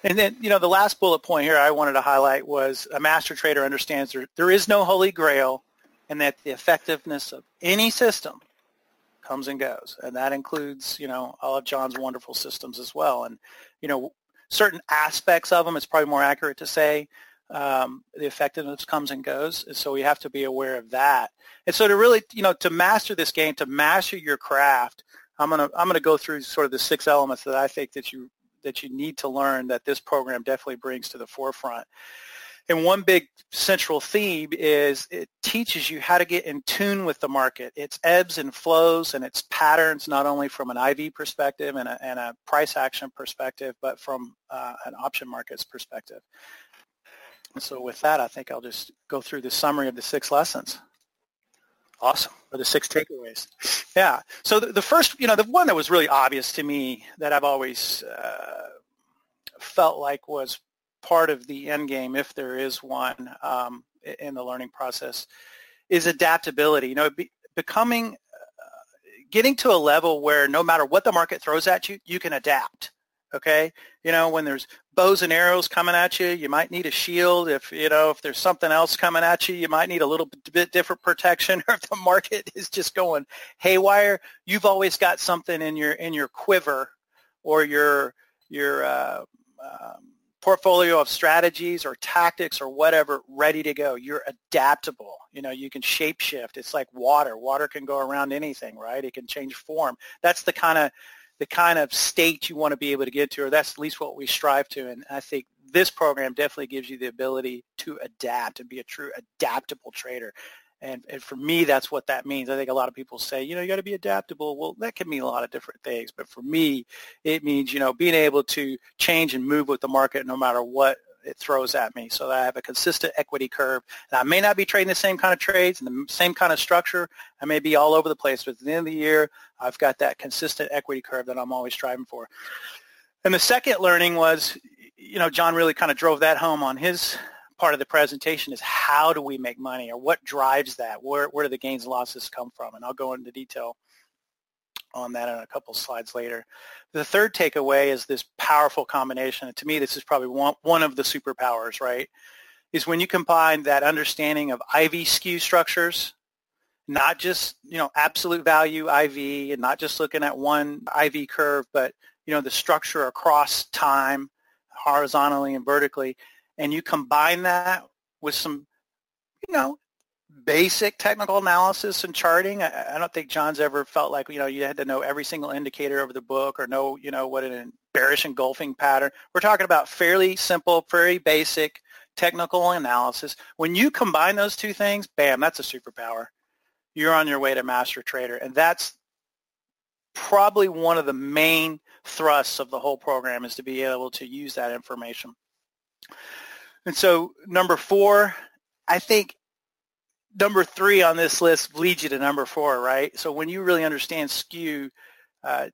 [0.05, 2.99] And then, you know, the last bullet point here I wanted to highlight was a
[2.99, 5.63] master trader understands there, there is no holy grail
[6.09, 8.41] and that the effectiveness of any system
[9.23, 9.97] comes and goes.
[10.03, 13.25] And that includes, you know, all of John's wonderful systems as well.
[13.25, 13.39] And,
[13.81, 14.13] you know,
[14.49, 17.09] certain aspects of them, it's probably more accurate to say,
[17.53, 19.65] um, the effectiveness comes and goes.
[19.67, 21.31] And so we have to be aware of that.
[21.67, 25.05] And so to really, you know, to master this game, to master your craft,
[25.39, 28.13] I'm gonna I'm gonna go through sort of the six elements that I think that
[28.13, 28.31] you
[28.65, 31.87] that you need to learn that this program definitely brings to the forefront.
[32.69, 37.19] And one big central theme is it teaches you how to get in tune with
[37.19, 41.75] the market, its ebbs and flows and its patterns, not only from an IV perspective
[41.75, 46.21] and a, and a price action perspective, but from uh, an option markets perspective.
[47.59, 50.79] So with that, I think I'll just go through the summary of the six lessons.
[52.01, 52.33] Awesome.
[52.51, 53.47] Or the six takeaways.
[53.95, 54.21] Yeah.
[54.43, 57.33] So the, the first, you know, the one that was really obvious to me that
[57.33, 58.69] I've always uh,
[59.61, 60.59] felt like was
[61.03, 63.85] part of the end game, if there is one um,
[64.19, 65.27] in the learning process,
[65.89, 66.89] is adaptability.
[66.89, 68.81] You know, be, becoming, uh,
[69.31, 72.33] getting to a level where no matter what the market throws at you, you can
[72.33, 72.93] adapt
[73.35, 73.73] okay?
[74.05, 77.49] You know when there's bows and arrows coming at you you might need a shield.
[77.49, 80.29] If you know if there's something else coming at you you might need a little
[80.53, 81.63] bit different protection.
[81.69, 83.27] Or if the market is just going
[83.59, 86.91] haywire you've always got something in your in your quiver
[87.43, 88.15] or your
[88.49, 89.25] your uh,
[89.63, 93.95] um, portfolio of strategies or tactics or whatever ready to go.
[93.95, 95.15] You're adaptable.
[95.33, 97.37] You know you can shape shift it's like water.
[97.37, 99.05] Water can go around anything right?
[99.05, 99.97] It can change form.
[100.23, 100.91] That's the kind of
[101.39, 103.79] the kind of state you want to be able to get to, or that's at
[103.79, 104.89] least what we strive to.
[104.89, 108.85] And I think this program definitely gives you the ability to adapt and be a
[108.85, 110.33] true adaptable trader.
[110.83, 112.51] And, and for me, that's what that means.
[112.51, 114.59] I think a lot of people say, you know, you got to be adaptable.
[114.59, 116.11] Well, that can mean a lot of different things.
[116.11, 116.87] But for me,
[117.23, 120.63] it means, you know, being able to change and move with the market no matter
[120.63, 122.09] what it throws at me.
[122.09, 123.83] So that I have a consistent equity curve.
[124.11, 126.53] And I may not be trading the same kind of trades and the same kind
[126.53, 127.09] of structure.
[127.41, 128.45] I may be all over the place.
[128.45, 129.31] But at the end of the year,
[129.61, 132.29] I've got that consistent equity curve that I'm always striving for.
[133.25, 134.59] And the second learning was,
[134.97, 137.17] you know, John really kind of drove that home on his
[137.63, 141.01] part of the presentation is how do we make money or what drives that?
[141.01, 142.75] Where, where do the gains and losses come from?
[142.75, 143.77] And I'll go into detail
[144.95, 146.45] on that in a couple slides later.
[146.93, 149.49] The third takeaway is this powerful combination.
[149.49, 152.09] And to me, this is probably one, one of the superpowers, right?
[152.73, 156.15] Is when you combine that understanding of IV skew structures,
[156.89, 161.67] not just, you know, absolute value IV and not just looking at one IV curve,
[161.73, 161.95] but,
[162.27, 164.31] you know, the structure across time,
[164.69, 166.17] horizontally and vertically,
[166.59, 167.85] and you combine that
[168.21, 168.67] with some,
[169.49, 169.79] you know,
[170.45, 172.63] basic technical analysis and charting.
[172.63, 175.25] I, I, don't think John's ever felt like, you know, you had to know every
[175.25, 179.11] single indicator of the book or know, you know, what an bearish engulfing pattern.
[179.35, 181.81] We're talking about fairly simple, very basic
[182.17, 183.37] technical analysis.
[183.57, 186.27] When you combine those two things, bam, that's a superpower.
[186.95, 188.37] You're on your way to master trader.
[188.37, 188.95] And that's
[190.15, 194.27] probably one of the main thrusts of the whole program is to be able to
[194.27, 195.35] use that information.
[196.85, 198.35] And so number four,
[198.89, 199.37] I think
[200.39, 203.17] number three on this list leads you to number four, right?
[203.19, 204.91] So when you really understand skew
[205.45, 205.69] uh,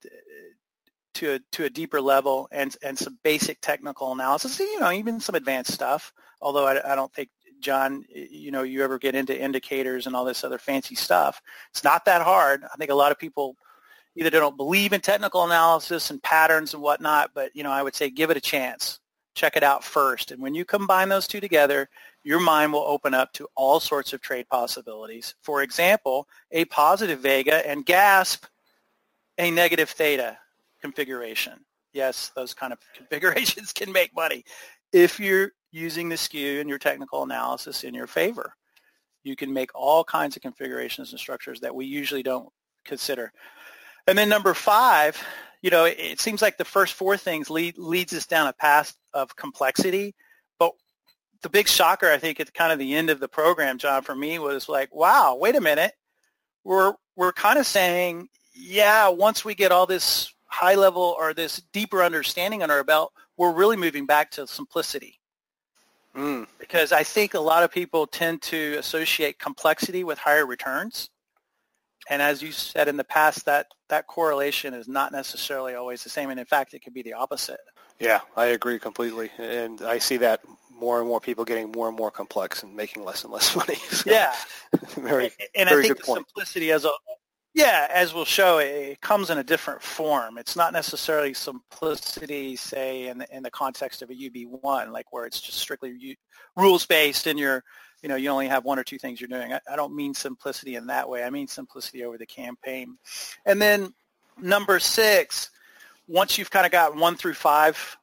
[1.15, 5.21] to a to a deeper level and and some basic technical analysis, you know, even
[5.21, 6.13] some advanced stuff.
[6.41, 7.29] Although I, I don't think
[7.61, 11.41] John, you know, you ever get into indicators and all this other fancy stuff.
[11.71, 12.63] It's not that hard.
[12.65, 13.57] I think a lot of people
[14.15, 17.95] either don't believe in technical analysis and patterns and whatnot, but you know, I would
[17.95, 19.01] say give it a chance
[19.39, 20.33] check it out first.
[20.33, 21.89] And when you combine those two together,
[22.25, 25.35] your mind will open up to all sorts of trade possibilities.
[25.43, 28.45] For example, a positive vega and gasp
[29.39, 30.37] a negative theta
[30.81, 31.55] configuration.
[31.93, 34.45] Yes, those kind of configurations can make money
[34.93, 38.55] if you're using the skew and your technical analysis in your favor.
[39.23, 42.49] You can make all kinds of configurations and structures that we usually don't
[42.85, 43.33] consider.
[44.09, 45.23] And then number five,
[45.63, 48.53] you know, it, it seems like the first four things lead, leads us down a
[48.53, 50.15] path of complexity.
[50.59, 50.73] But
[51.43, 54.15] the big shocker, I think, at kind of the end of the program, John, for
[54.15, 55.93] me was like, wow, wait a minute.
[56.65, 61.63] We're, we're kind of saying, yeah, once we get all this high level or this
[61.73, 65.19] deeper understanding on our belt, we're really moving back to simplicity.
[66.17, 66.47] Mm.
[66.59, 71.11] Because I think a lot of people tend to associate complexity with higher returns.
[72.09, 76.11] And as you said in the past, that, that correlation is not necessarily always the
[76.11, 76.31] same.
[76.31, 77.61] And in fact, it could be the opposite.
[77.99, 79.31] Yeah, I agree completely.
[79.39, 80.41] And I see that
[80.73, 83.77] more and more people getting more and more complex and making less and less money.
[83.77, 84.35] So, yeah.
[84.97, 86.27] very, and very I think the point.
[86.29, 86.91] simplicity as a,
[87.55, 90.39] yeah, as we'll show, it comes in a different form.
[90.39, 95.27] It's not necessarily simplicity, say, in the, in the context of a UB1, like where
[95.27, 96.17] it's just strictly
[96.57, 97.65] rules-based and you're
[98.03, 99.53] you know, you only have one or two things you're doing.
[99.53, 101.25] I, I don't mean simplicity in that way.
[101.25, 102.97] I mean simplicity over the campaign.
[103.45, 103.93] And then
[104.41, 105.51] number six,
[106.07, 107.97] once you've kind of got one through five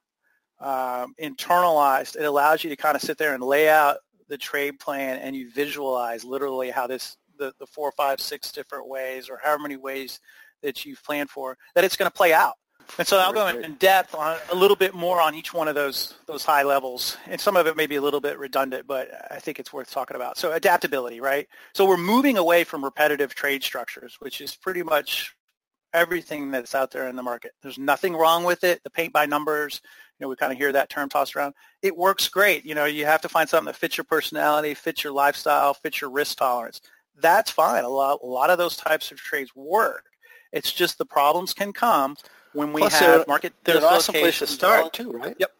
[0.60, 4.80] um, internalized, it allows you to kind of sit there and lay out the trade
[4.80, 9.40] plan and you visualize literally how this, the, the four, five, six different ways or
[9.42, 10.20] however many ways
[10.62, 12.56] that you've planned for, that it's going to play out.
[12.98, 15.76] And so I'll go in depth on a little bit more on each one of
[15.76, 19.10] those those high levels, and some of it may be a little bit redundant, but
[19.32, 20.38] I think it's worth talking about.
[20.38, 21.48] So adaptability, right?
[21.74, 25.36] So we're moving away from repetitive trade structures, which is pretty much
[25.94, 27.52] everything that's out there in the market.
[27.62, 28.84] There's nothing wrong with it.
[28.84, 29.82] The paint by numbers,
[30.20, 31.54] you know, we kind of hear that term tossed around.
[31.82, 32.66] It works great.
[32.66, 36.02] You know, you have to find something that fits your personality, fits your lifestyle, fits
[36.02, 36.82] your risk tolerance.
[37.18, 37.84] That's fine.
[37.84, 40.06] A lot, a lot of those types of trades work.
[40.52, 42.16] It's just the problems can come
[42.56, 45.36] when we Plus have they're, market they're an awesome place to start too, right?
[45.38, 45.52] Yep.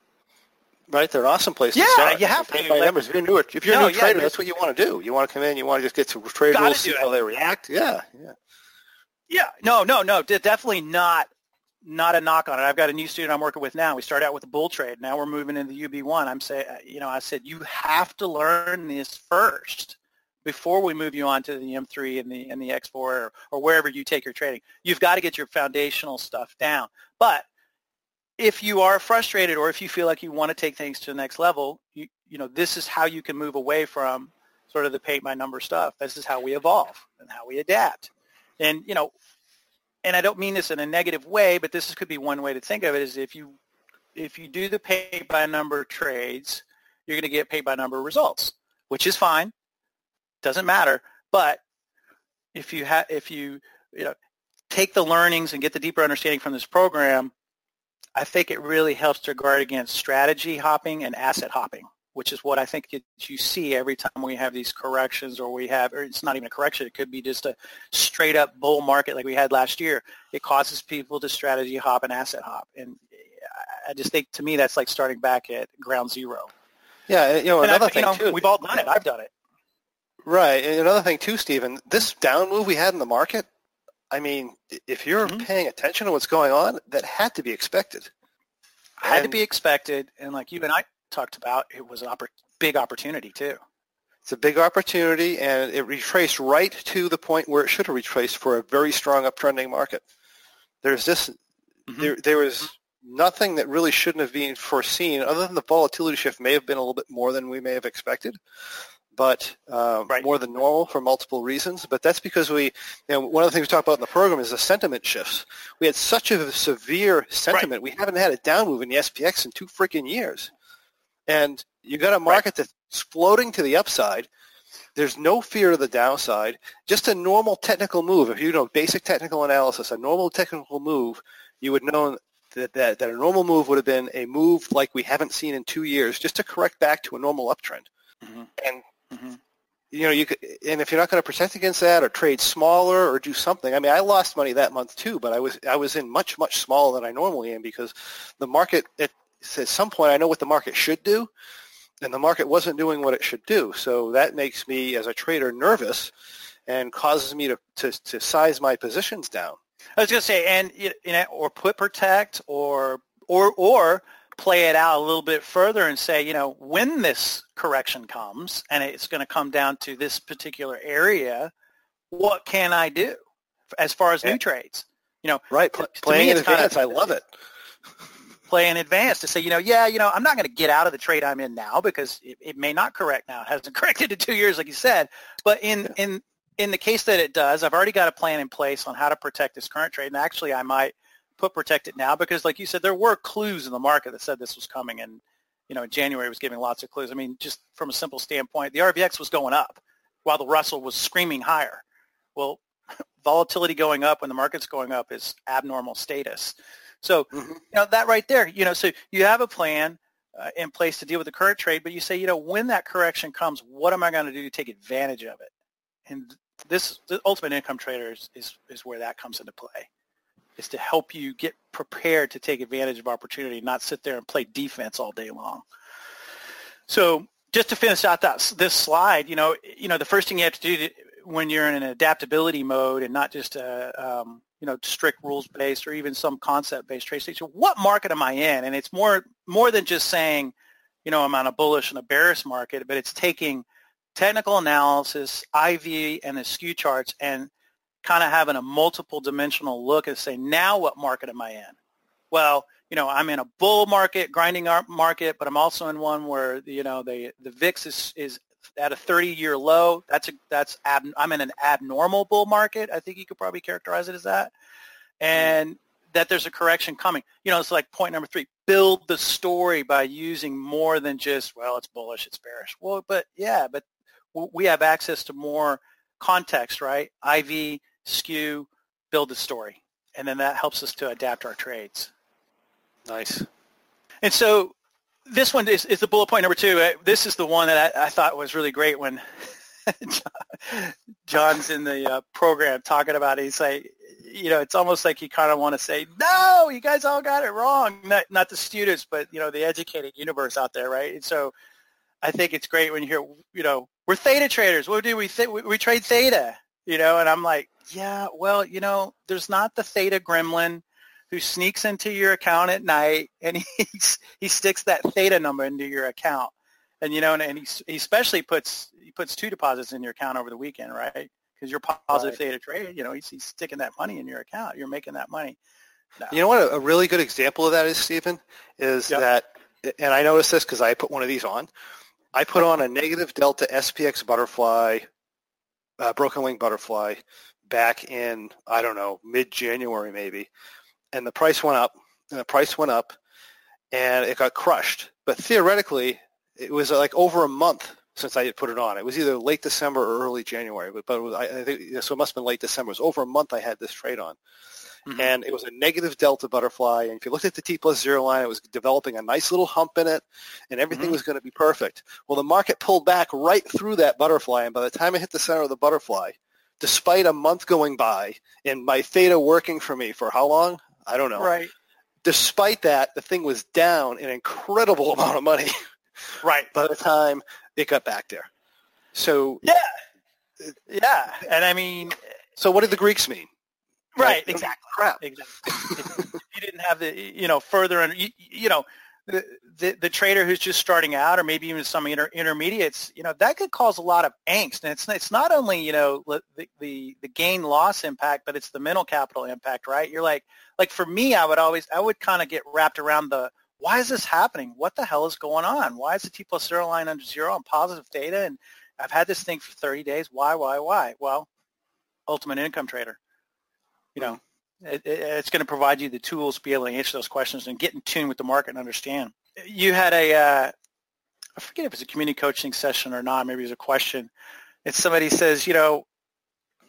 [0.92, 2.20] Right, they're an awesome place Yeah, to start.
[2.20, 2.96] you have to, like-.
[2.96, 4.86] If you're new, if you're a No, new yeah, trader, that's what you want to
[4.86, 5.02] do.
[5.04, 7.10] You want to come in, you want to just get to trade rules, see how
[7.10, 7.70] they react.
[7.70, 8.34] Yeah, yeah.
[9.28, 11.28] Yeah, no, no, no, definitely not
[11.88, 12.64] not a knock on it.
[12.64, 13.96] I've got a new student I'm working with now.
[13.96, 15.02] We start out with the bull trade.
[15.02, 16.28] Now we're moving into the UB1.
[16.28, 19.98] I'm saying, uh, you know, I said you have to learn this first
[20.46, 23.62] before we move you on to the M3 and the and the X4 or, or
[23.62, 24.62] wherever you take your trading.
[24.84, 26.88] You've got to get your foundational stuff down.
[27.20, 27.44] But
[28.38, 31.08] if you are frustrated or if you feel like you want to take things to
[31.08, 34.32] the next level, you you know, this is how you can move away from
[34.68, 35.96] sort of the paint by number stuff.
[36.00, 38.12] This is how we evolve and how we adapt.
[38.60, 39.12] And you know,
[40.04, 42.54] and I don't mean this in a negative way, but this could be one way
[42.54, 43.56] to think of it is if you
[44.14, 46.64] if you do the pay by number trades,
[47.06, 48.54] you're going to get paid by number results,
[48.88, 49.52] which is fine.
[50.46, 51.02] Doesn't matter.
[51.32, 51.58] But
[52.54, 53.60] if you have, if you,
[53.92, 54.14] you know,
[54.70, 57.32] take the learnings and get the deeper understanding from this program,
[58.14, 62.44] I think it really helps to guard against strategy hopping and asset hopping, which is
[62.44, 65.92] what I think it, you see every time we have these corrections or we have,
[65.94, 67.56] or it's not even a correction, it could be just a
[67.92, 70.04] straight up bull market like we had last year.
[70.32, 72.68] It causes people to strategy hop and asset hop.
[72.78, 72.98] And
[73.90, 76.46] I just think to me that's like starting back at ground zero.
[77.08, 78.32] Yeah, you know, And another you thing know, too.
[78.32, 78.88] we've all done it.
[78.88, 79.32] I've done it.
[80.26, 80.64] Right.
[80.64, 83.46] And another thing too, Stephen, this down move we had in the market,
[84.12, 84.56] I mean,
[84.88, 85.46] if you're Mhm.
[85.46, 88.10] paying attention to what's going on, that had to be expected.
[88.98, 90.12] Had to be expected.
[90.20, 92.28] And like you and I talked about, it was a oppor-
[92.60, 93.58] big opportunity too.
[94.22, 97.96] It's a big opportunity, and it retraced right to the point where it should have
[97.96, 100.02] retraced for a very strong uptrending market.
[100.82, 101.30] There's this,
[101.88, 102.00] Mhm.
[102.00, 102.68] there, there was
[103.04, 106.78] nothing that really shouldn't have been foreseen, other than the volatility shift may have been
[106.78, 108.36] a little bit more than we may have expected,
[109.16, 110.24] but um, Right.
[110.24, 111.86] more than normal for multiple reasons.
[111.86, 112.72] But that's because we, you
[113.10, 115.46] know, one of the things we talk about in the program is the sentiment shifts.
[115.80, 117.82] We had such a severe sentiment.
[117.82, 120.52] We haven't had a down move in the SPX in two freaking years.
[121.28, 124.28] And you got a market that's exploding to the upside.
[124.96, 126.58] There's no fear of the downside.
[126.88, 128.30] Just a normal technical move.
[128.30, 131.22] If you know basic technical analysis, a normal technical move,
[131.62, 132.18] you would know
[132.56, 135.54] that, that, that a normal move would have been a move like we haven't seen
[135.56, 137.86] in two years, just to correct back to a normal uptrend.
[138.24, 138.48] Mhm.
[138.66, 138.82] And
[139.14, 139.40] Mhm.
[139.92, 140.38] you know, you could,
[140.68, 143.74] and if you're not going to protect against that or trade smaller or do something,
[143.74, 146.38] I mean, I lost money that month too, but I was I was in much
[146.38, 147.94] much smaller than I normally am because
[148.40, 149.12] the market at,
[149.58, 151.30] at some point I know what the market should do,
[152.02, 153.74] and the market wasn't doing what it should do.
[153.74, 156.12] So that makes me as a trader nervous,
[156.68, 159.54] and causes me to to, to size my positions down.
[159.96, 164.04] I was going to say, and you know, or put protect, or or or
[164.38, 168.64] play it out a little bit further and say, you know, when this correction comes
[168.70, 171.52] and it's going to come down to this particular area,
[172.10, 173.16] what can I do
[173.80, 174.32] as far as Yeah.
[174.32, 174.86] new trades?
[175.24, 177.24] You know, Right, pl- playing in it's kinda- advance, I love it.
[178.50, 180.70] play in advance to say, you know, yeah, you know, I'm not going to get
[180.70, 183.42] out of the trade I'm in now because it, it may not correct now.
[183.42, 185.10] It hasn't corrected in two years, like you said.
[185.44, 186.22] But in in
[186.58, 189.10] in the case that it does, I've already got a plan in place on how
[189.10, 190.08] to protect this current trade.
[190.08, 190.94] And actually, I might
[191.38, 194.22] put protect it now because, like you said, there were clues in the market that
[194.22, 195.22] said this was coming, and
[195.70, 197.12] you know, in January was giving lots of clues.
[197.12, 199.80] I mean, just from a simple standpoint, the RVX was going up
[200.24, 201.84] while the Russell was screaming higher.
[202.36, 202.60] Well,
[203.24, 206.56] volatility going up when the market's going up is abnormal status.
[207.02, 207.50] So, Mhm.
[207.50, 210.00] you know, that right there, you know, so you have a plan
[210.40, 212.68] uh, in place to deal with the current trade, but you say, you know, when
[212.68, 215.50] that correction comes, what am I going to do to take advantage of it?
[216.08, 216.36] And
[216.68, 219.90] this, the ultimate income trader is, is, is where that comes into play,
[220.58, 224.28] is to help you get prepared to take advantage of opportunity, not sit there and
[224.28, 225.62] play defense all day long.
[226.88, 230.38] So just to finish out that this slide, you know, you know, the first thing
[230.38, 230.90] you have to do to,
[231.24, 235.48] when you're in an adaptability mode and not just a um, you know strict rules
[235.48, 238.64] based or even some concept based trade station, what market am I in?
[238.64, 240.54] And it's more more than just saying,
[241.04, 243.64] you know, I'm on a bullish and a bearish market, but it's taking
[244.16, 247.50] technical analysis, IV, and the skew charts and
[248.06, 251.76] kind of having a multiple dimensional look and say, now what market am I in?
[252.32, 255.98] Well, you know, I'm in a bull market, grinding ar- market, but I'm also in
[255.98, 258.40] one where, you know, the, the VIX is, is
[258.78, 260.04] at a 30-year low.
[260.08, 262.90] That's a, that's ab, I'm in an abnormal bull market.
[262.94, 264.52] I think you could probably characterize it as that.
[265.20, 265.78] And
[266.14, 267.24] that there's a correction coming.
[267.44, 271.56] You know, it's like point number three, build the story by using more than just,
[271.56, 272.76] well, it's bullish, it's bearish.
[272.80, 273.84] Well, but yeah, but
[274.54, 275.80] we have access to more
[276.20, 277.12] context, right?
[277.38, 278.68] IV, skew,
[279.12, 279.82] build the story.
[280.18, 282.12] And then that helps us to adapt our trades.
[283.08, 283.46] Nice.
[284.22, 284.74] And so
[285.26, 286.80] this one is, is the bullet point number two.
[286.80, 289.20] Uh, This is the one that I, I thought was really great when
[290.08, 290.94] John-
[291.28, 293.44] John's in the uh, program talking about it.
[293.44, 293.92] He's like,
[294.24, 297.22] you know, it's almost like you kind of want to say, no, you guys all
[297.22, 298.00] got it wrong.
[298.04, 301.14] Not, not the students, but, you know, the educated universe out there, right?
[301.14, 301.54] And so
[302.22, 304.88] I think it's great when you hear, you know, we're theta traders.
[304.88, 305.52] What do we think?
[305.52, 306.56] We, we trade theta,
[306.86, 310.82] you know, and I'm like, yeah, well, you know, there's not the theta gremlin
[311.32, 313.86] who sneaks into your account at night and he
[314.40, 316.50] he sticks that theta number into your account,
[317.02, 320.12] and you know, and, and he he especially puts he puts two deposits in your
[320.12, 321.30] account over the weekend, right?
[321.54, 322.38] Because you're positive Right.
[322.38, 324.78] theta trade, you know, he's, he's sticking that money in your account.
[324.78, 325.58] You're making that money.
[326.20, 326.28] No.
[326.32, 326.74] You know what?
[326.74, 328.40] A, really good example of that is, Stephen,
[328.78, 329.20] is Yep.
[329.20, 329.44] that,
[330.00, 331.68] and I noticed this because I put one of these on.
[332.34, 335.00] I put on a negative delta SPX butterfly,
[336.00, 337.16] uh, broken wing butterfly,
[337.70, 340.50] back in I don't know mid January maybe,
[341.14, 341.94] and the price went up,
[342.32, 343.14] and the price went up,
[343.92, 345.12] and it got crushed.
[345.26, 346.20] But theoretically,
[346.56, 348.98] it was uh, like over a month since I had put it on.
[348.98, 352.14] It was either late December or early January, but, but was, I, I think so.
[352.14, 352.90] It must have been late December.
[352.90, 354.36] It was over a month I had this trade on,
[355.08, 355.20] Mhm.
[355.20, 357.04] and it was a negative delta butterfly.
[357.04, 359.52] And if you looked at the T plus zero line, it was developing a nice
[359.52, 360.24] little hump in it,
[360.72, 361.14] and everything Mhm.
[361.14, 362.02] was going to be perfect.
[362.28, 365.30] Well, the market pulled back right through that butterfly, and by the time it hit
[365.32, 366.32] the center of the butterfly,
[366.80, 368.36] despite a month going by
[368.66, 370.80] and my theta working for me for how long?
[371.06, 371.40] I don't know.
[371.42, 371.70] Right.
[372.24, 375.70] Despite that, the thing was down an incredible amount of money
[376.44, 376.72] Right.
[376.74, 377.44] by the time
[377.76, 378.50] it got back there.
[379.14, 379.74] So, Yeah.
[380.90, 381.34] Yeah.
[381.50, 382.12] And I mean,
[382.56, 383.48] so what did the Greeks mean?
[384.18, 384.46] Right.
[384.48, 384.88] Like, Exactly.
[384.94, 385.18] Crap.
[385.22, 385.54] Exactly.
[386.00, 388.86] if, if you didn't have the, you know, further, and you, you know,
[389.28, 389.44] the,
[389.78, 393.34] the the trader who's just starting out, or maybe even some inter, intermediates, you know,
[393.40, 394.84] that could cause a lot of angst.
[394.84, 398.70] And it's it's not only you know the the, the gain loss impact, but it's
[398.70, 400.10] the mental capital impact, right?
[400.10, 400.44] You're like
[400.78, 403.50] like for me, I would always I would kind of get wrapped around the
[403.80, 404.74] why is this happening?
[404.78, 405.98] What the hell is going on?
[405.98, 408.46] Why is the T plus zero line under zero on positive theta?
[408.46, 408.58] And
[409.00, 410.30] I've had this thing for 30 days.
[410.32, 411.16] Why, why, why?
[411.20, 411.48] Well,
[412.28, 413.18] ultimate income trader.
[414.16, 414.40] You know,
[414.82, 417.28] it, it, it's going to provide you the tools to be able to answer those
[417.28, 419.32] questions and get in tune with the market and understand.
[419.66, 420.72] You had a, uh,
[421.58, 423.46] I forget if it's a community coaching session or not.
[423.48, 424.30] Maybe it was a question.
[424.84, 426.06] It's somebody says, you know,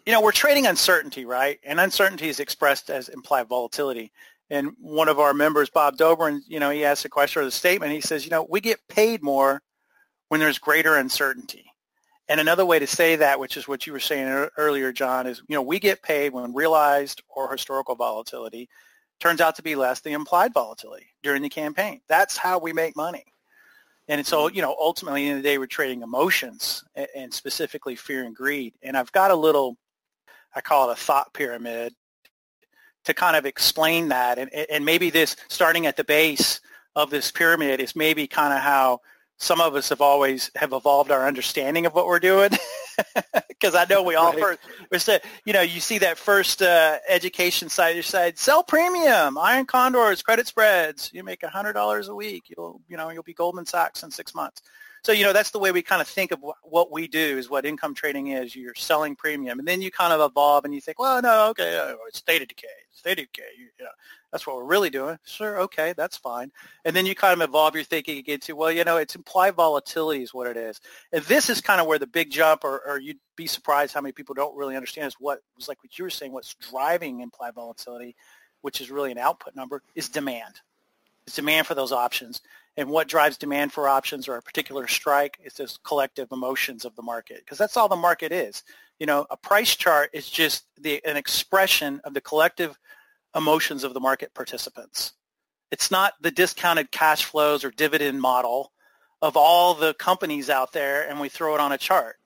[0.04, 1.58] you know, we're trading uncertainty, right?
[1.64, 4.12] And uncertainty is expressed as implied volatility.
[4.50, 7.50] And one of our members, Bob Dobrin, you know, he asked a question or the
[7.50, 7.92] statement.
[7.92, 9.62] He says, you know, we get paid more
[10.28, 11.64] when there's greater uncertainty.
[12.28, 15.42] And another way to say that, which is what you were saying earlier, John, is,
[15.48, 18.68] you know, we get paid when realized or historical volatility
[19.20, 22.00] turns out to be less than implied volatility during the campaign.
[22.08, 23.24] That's how we make money.
[24.08, 24.56] And so, mm-hmm.
[24.56, 28.74] you know, ultimately in the day, we're trading emotions and specifically fear and greed.
[28.82, 29.76] And I've got a little,
[30.54, 31.94] I call it a thought pyramid
[33.04, 34.38] to kind of explain that.
[34.38, 36.60] And, and maybe this, starting at the base
[36.96, 39.00] of this pyramid is maybe kind of how
[39.38, 42.50] some of us have always have evolved our understanding of what we're doing.
[43.48, 44.40] Because I know we all Right.
[44.40, 44.58] first,
[44.90, 49.36] we said, you know, you see that first uh, education site, you said, sell premium,
[49.38, 51.10] iron condors, credit spreads.
[51.12, 52.44] You make a hundred dollars a week.
[52.48, 54.62] You'll, you know, you'll be Goldman Sachs in six months.
[55.06, 57.48] So, you know, that's the way we kind of think of what we do is
[57.48, 58.56] what income trading is.
[58.56, 59.60] You're selling premium.
[59.60, 62.44] And then you kind of evolve and you think, well, no, okay, uh, it's theta
[62.44, 62.66] decay.
[62.90, 63.44] It's theta decay.
[63.56, 63.90] You, you know,
[64.32, 65.16] that's what we're really doing.
[65.24, 66.50] Sure, okay, that's fine.
[66.84, 69.54] And then you kind of evolve your thinking again to, well, you know, it's implied
[69.54, 70.80] volatility is what it is.
[71.12, 74.00] And this is kind of where the big jump, or, or you'd be surprised how
[74.00, 77.20] many people don't really understand is what was like what you were saying, what's driving
[77.20, 78.16] implied volatility,
[78.62, 80.62] which is really an output number, is demand.
[81.34, 82.40] Demand for those options.
[82.76, 86.94] And what drives demand for options or a particular strike is this collective emotions of
[86.94, 88.62] the market, because that's all the market is.
[88.98, 92.78] You know, a price chart is just the, an expression of the collective
[93.34, 95.12] emotions of the market participants.
[95.70, 98.72] It's not the discounted cash flows or dividend model
[99.22, 102.16] of all the companies out there and we throw it on a chart.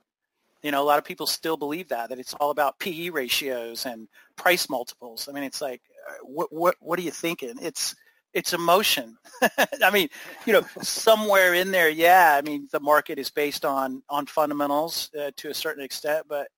[0.63, 3.87] You know, a lot of people still believe that, that it's all about PE ratios
[3.87, 5.29] and price multiples.
[5.29, 7.55] I mean, it's like, uh, what, what, what are you thinking?
[7.63, 7.95] It's,
[8.35, 9.17] it's emotion.
[9.83, 10.09] I mean,
[10.47, 12.37] you know, somewhere in there, yeah.
[12.39, 16.49] I mean, the market is based on on fundamentals uh, to a certain extent, but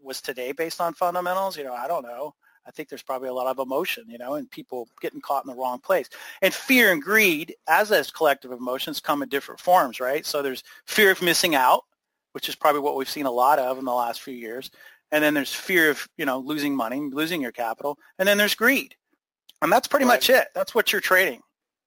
[0.00, 1.56] was today based on fundamentals?
[1.56, 2.34] You know, I don't know.
[2.66, 5.50] I think there's probably a lot of emotion, you know, and people getting caught in
[5.50, 6.08] the wrong place.
[6.42, 10.24] And fear and greed, as as collective emotions, come in different forms, right?
[10.26, 11.84] So there's fear of missing out,
[12.32, 14.70] which is probably what we've seen a lot of in the last few years.
[15.10, 17.98] And then there's fear of, you know, losing money, losing your capital.
[18.18, 18.94] And then there's greed.
[19.62, 20.14] And that's pretty Right.
[20.14, 20.48] much it.
[20.54, 21.42] That's what you're trading.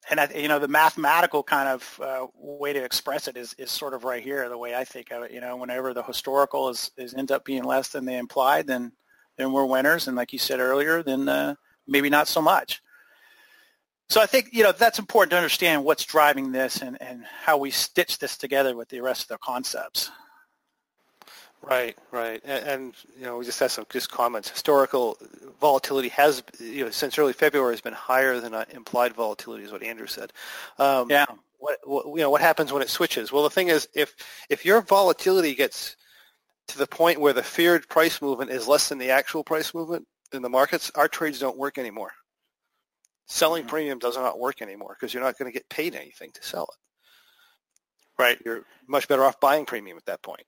[0.10, 3.72] And I, you know, the mathematical kind of uh, way to express it is, is
[3.72, 4.50] sort of right here.
[4.50, 7.46] The way I think of it, you know, whenever the historical is, is ends up
[7.46, 8.92] being less than they implied, then
[9.38, 10.08] then we're winners.
[10.08, 11.56] And like you said earlier, then uh,
[11.88, 12.82] maybe not so much.
[14.10, 17.58] So I think you know that's important to understand what's driving this and, and how
[17.58, 20.12] we stitch this together with the rest of the concepts.
[21.66, 24.50] Right, right, and, and you know we just had some just comments.
[24.50, 25.18] Historical
[25.62, 29.72] volatility has, you know, since early February has been higher than uh, implied volatility, is
[29.72, 30.34] what Andrew said.
[30.78, 31.26] Um, Yeah.
[31.60, 33.32] What, what you know what happens when it switches?
[33.32, 34.14] Well, the thing is, if
[34.50, 35.96] if your volatility gets
[36.68, 40.06] to the point where the feared price movement is less than the actual price movement
[40.34, 42.12] in the markets, our trades don't work anymore.
[43.28, 43.68] Selling Mhm.
[43.70, 46.64] premium does not work anymore because you're not going to get paid anything to sell
[46.64, 48.22] it.
[48.22, 48.38] Right.
[48.46, 50.46] You're much better off buying premium at that point.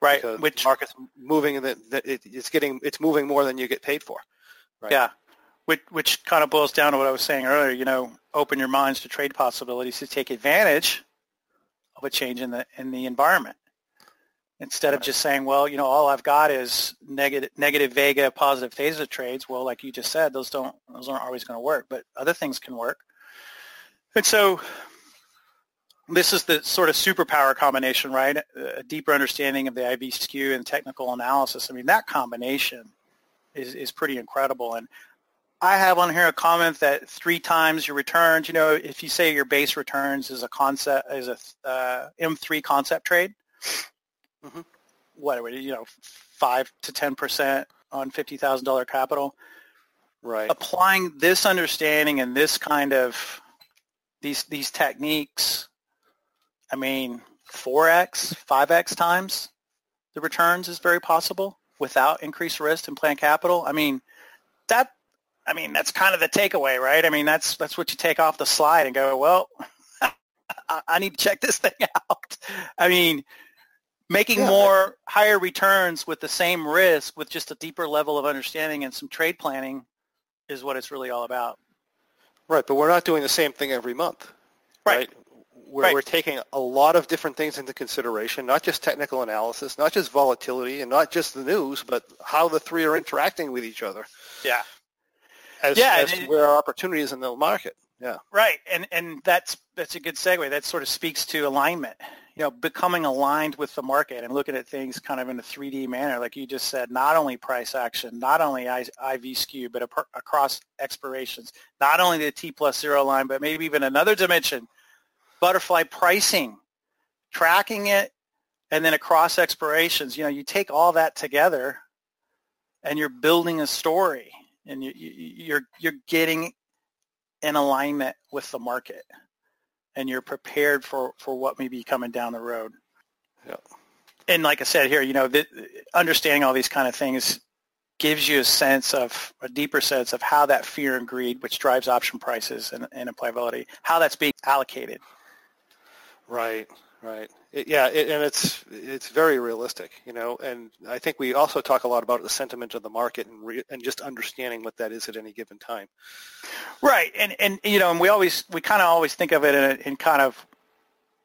[0.00, 0.20] Right.
[0.20, 3.82] because Which the market's moving and that it's getting it's moving more than you get
[3.82, 4.18] paid for.
[4.80, 4.92] Right.
[4.92, 5.08] Yeah.
[5.64, 8.58] Which, which kind of boils down to what I was saying earlier, you know, open
[8.58, 11.02] your minds to trade possibilities to take advantage
[11.96, 13.56] of a change in the in the environment.
[14.58, 18.72] Instead of just saying, well, you know, all I've got is negative negative Vega, positive
[18.72, 19.48] Theta trades.
[19.48, 22.32] Well, like you just said, those don't those aren't always going to work, but other
[22.32, 22.98] things can work.
[24.14, 24.60] And so
[26.08, 28.36] this is the sort of superpower combination, right?
[28.54, 31.70] A deeper understanding of the IV skew and technical analysis.
[31.70, 32.92] I mean, that combination
[33.54, 34.74] is, is pretty incredible.
[34.74, 34.86] And
[35.60, 39.08] I have on here a comment that three times your returns, you know, if you
[39.08, 41.38] say your base returns is a concept, is a
[41.68, 43.34] uh, M3 concept trade,
[44.44, 44.60] mm-hmm.
[45.14, 49.34] whatever, you know, five to 10% on $50,000 capital.
[50.22, 50.50] Right.
[50.50, 53.40] Applying this understanding and this kind of
[54.22, 55.68] these these techniques
[56.72, 59.48] I mean, 4x, 5x times
[60.14, 63.64] the returns is very possible without increased risk and planned capital.
[63.66, 64.00] I mean,
[64.68, 64.90] that
[65.46, 67.04] I mean, that's kind of the takeaway, right?
[67.04, 69.48] I mean, that's that's what you take off the slide and go, well,
[70.88, 71.72] I need to check this thing
[72.10, 72.36] out.
[72.78, 73.22] I mean,
[74.08, 74.48] making yeah.
[74.48, 78.92] more higher returns with the same risk with just a deeper level of understanding and
[78.92, 79.84] some trade planning
[80.48, 81.58] is what it's really all about.
[82.48, 84.32] Right, but we're not doing the same thing every month.
[84.84, 84.98] Right.
[84.98, 85.10] right?
[85.66, 85.94] We're, right.
[85.94, 90.10] we're taking a lot of different things into consideration, not just technical analysis, not just
[90.10, 94.06] volatility, and not just the news, but how the three are interacting with each other.
[94.44, 94.62] Yeah.
[95.62, 97.76] As, yeah, as it, where our opportunities in the market.
[98.00, 98.18] Yeah.
[98.30, 100.50] Right, and and that's that's a good segue.
[100.50, 101.96] That sort of speaks to alignment.
[102.34, 105.42] You know, becoming aligned with the market and looking at things kind of in a
[105.42, 106.90] 3D manner, like you just said.
[106.90, 111.54] Not only price action, not only IV skew, but across expirations.
[111.80, 114.68] Not only the T plus zero line, but maybe even another dimension
[115.40, 116.58] butterfly pricing,
[117.32, 118.12] tracking it,
[118.70, 120.16] and then across expirations.
[120.16, 121.78] You know, you take all that together,
[122.82, 124.30] and you're building a story,
[124.66, 126.52] and you, you, you're you're getting
[127.42, 129.04] in alignment with the market,
[129.94, 132.72] and you're prepared for for what may be coming down the road.
[133.46, 133.56] Yeah.
[134.28, 135.46] And like I said here, you know, the,
[135.94, 137.40] understanding all these kind of things
[137.98, 141.58] gives you a sense of a deeper sense of how that fear and greed, which
[141.58, 145.00] drives option prices and, and applicability, how that's being allocated.
[146.28, 146.66] Right,
[147.02, 147.30] right.
[147.52, 150.36] It, yeah, it, and it's it's very realistic, you know.
[150.42, 153.44] And I think we also talk a lot about the sentiment of the market and
[153.46, 155.88] re, and just understanding what that is at any given time.
[156.82, 159.54] Right, and and you know, and we always we kind of always think of it
[159.54, 160.46] in, in kind of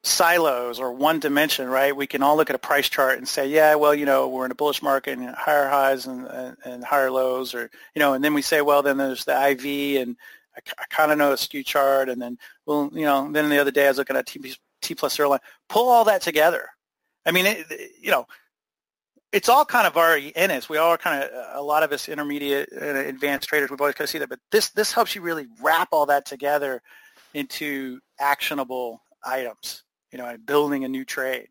[0.04, 1.96] silos or one dimension, right?
[1.96, 4.46] We can all look at a price chart and say, yeah, well, you know, we're
[4.46, 8.14] in a bullish market and higher highs and, and, and higher lows, or you know,
[8.14, 10.18] and then we say, well, then there's the IV and
[10.56, 13.60] I, I kind of know a skew chart, and then well, you know, then the
[13.60, 15.40] other day I was looking at TP T plus zero line.
[15.70, 16.70] Pull all that together.
[17.26, 17.66] I mean, it,
[18.02, 18.26] you know,
[19.32, 20.68] it's all kind of already in us.
[20.68, 23.70] We all are kind of a lot of us intermediate and advanced traders.
[23.70, 26.26] We've always kind of see that, but this this helps you really wrap all that
[26.26, 26.82] together
[27.34, 29.84] into actionable items.
[30.12, 31.48] You know, and building a new trade.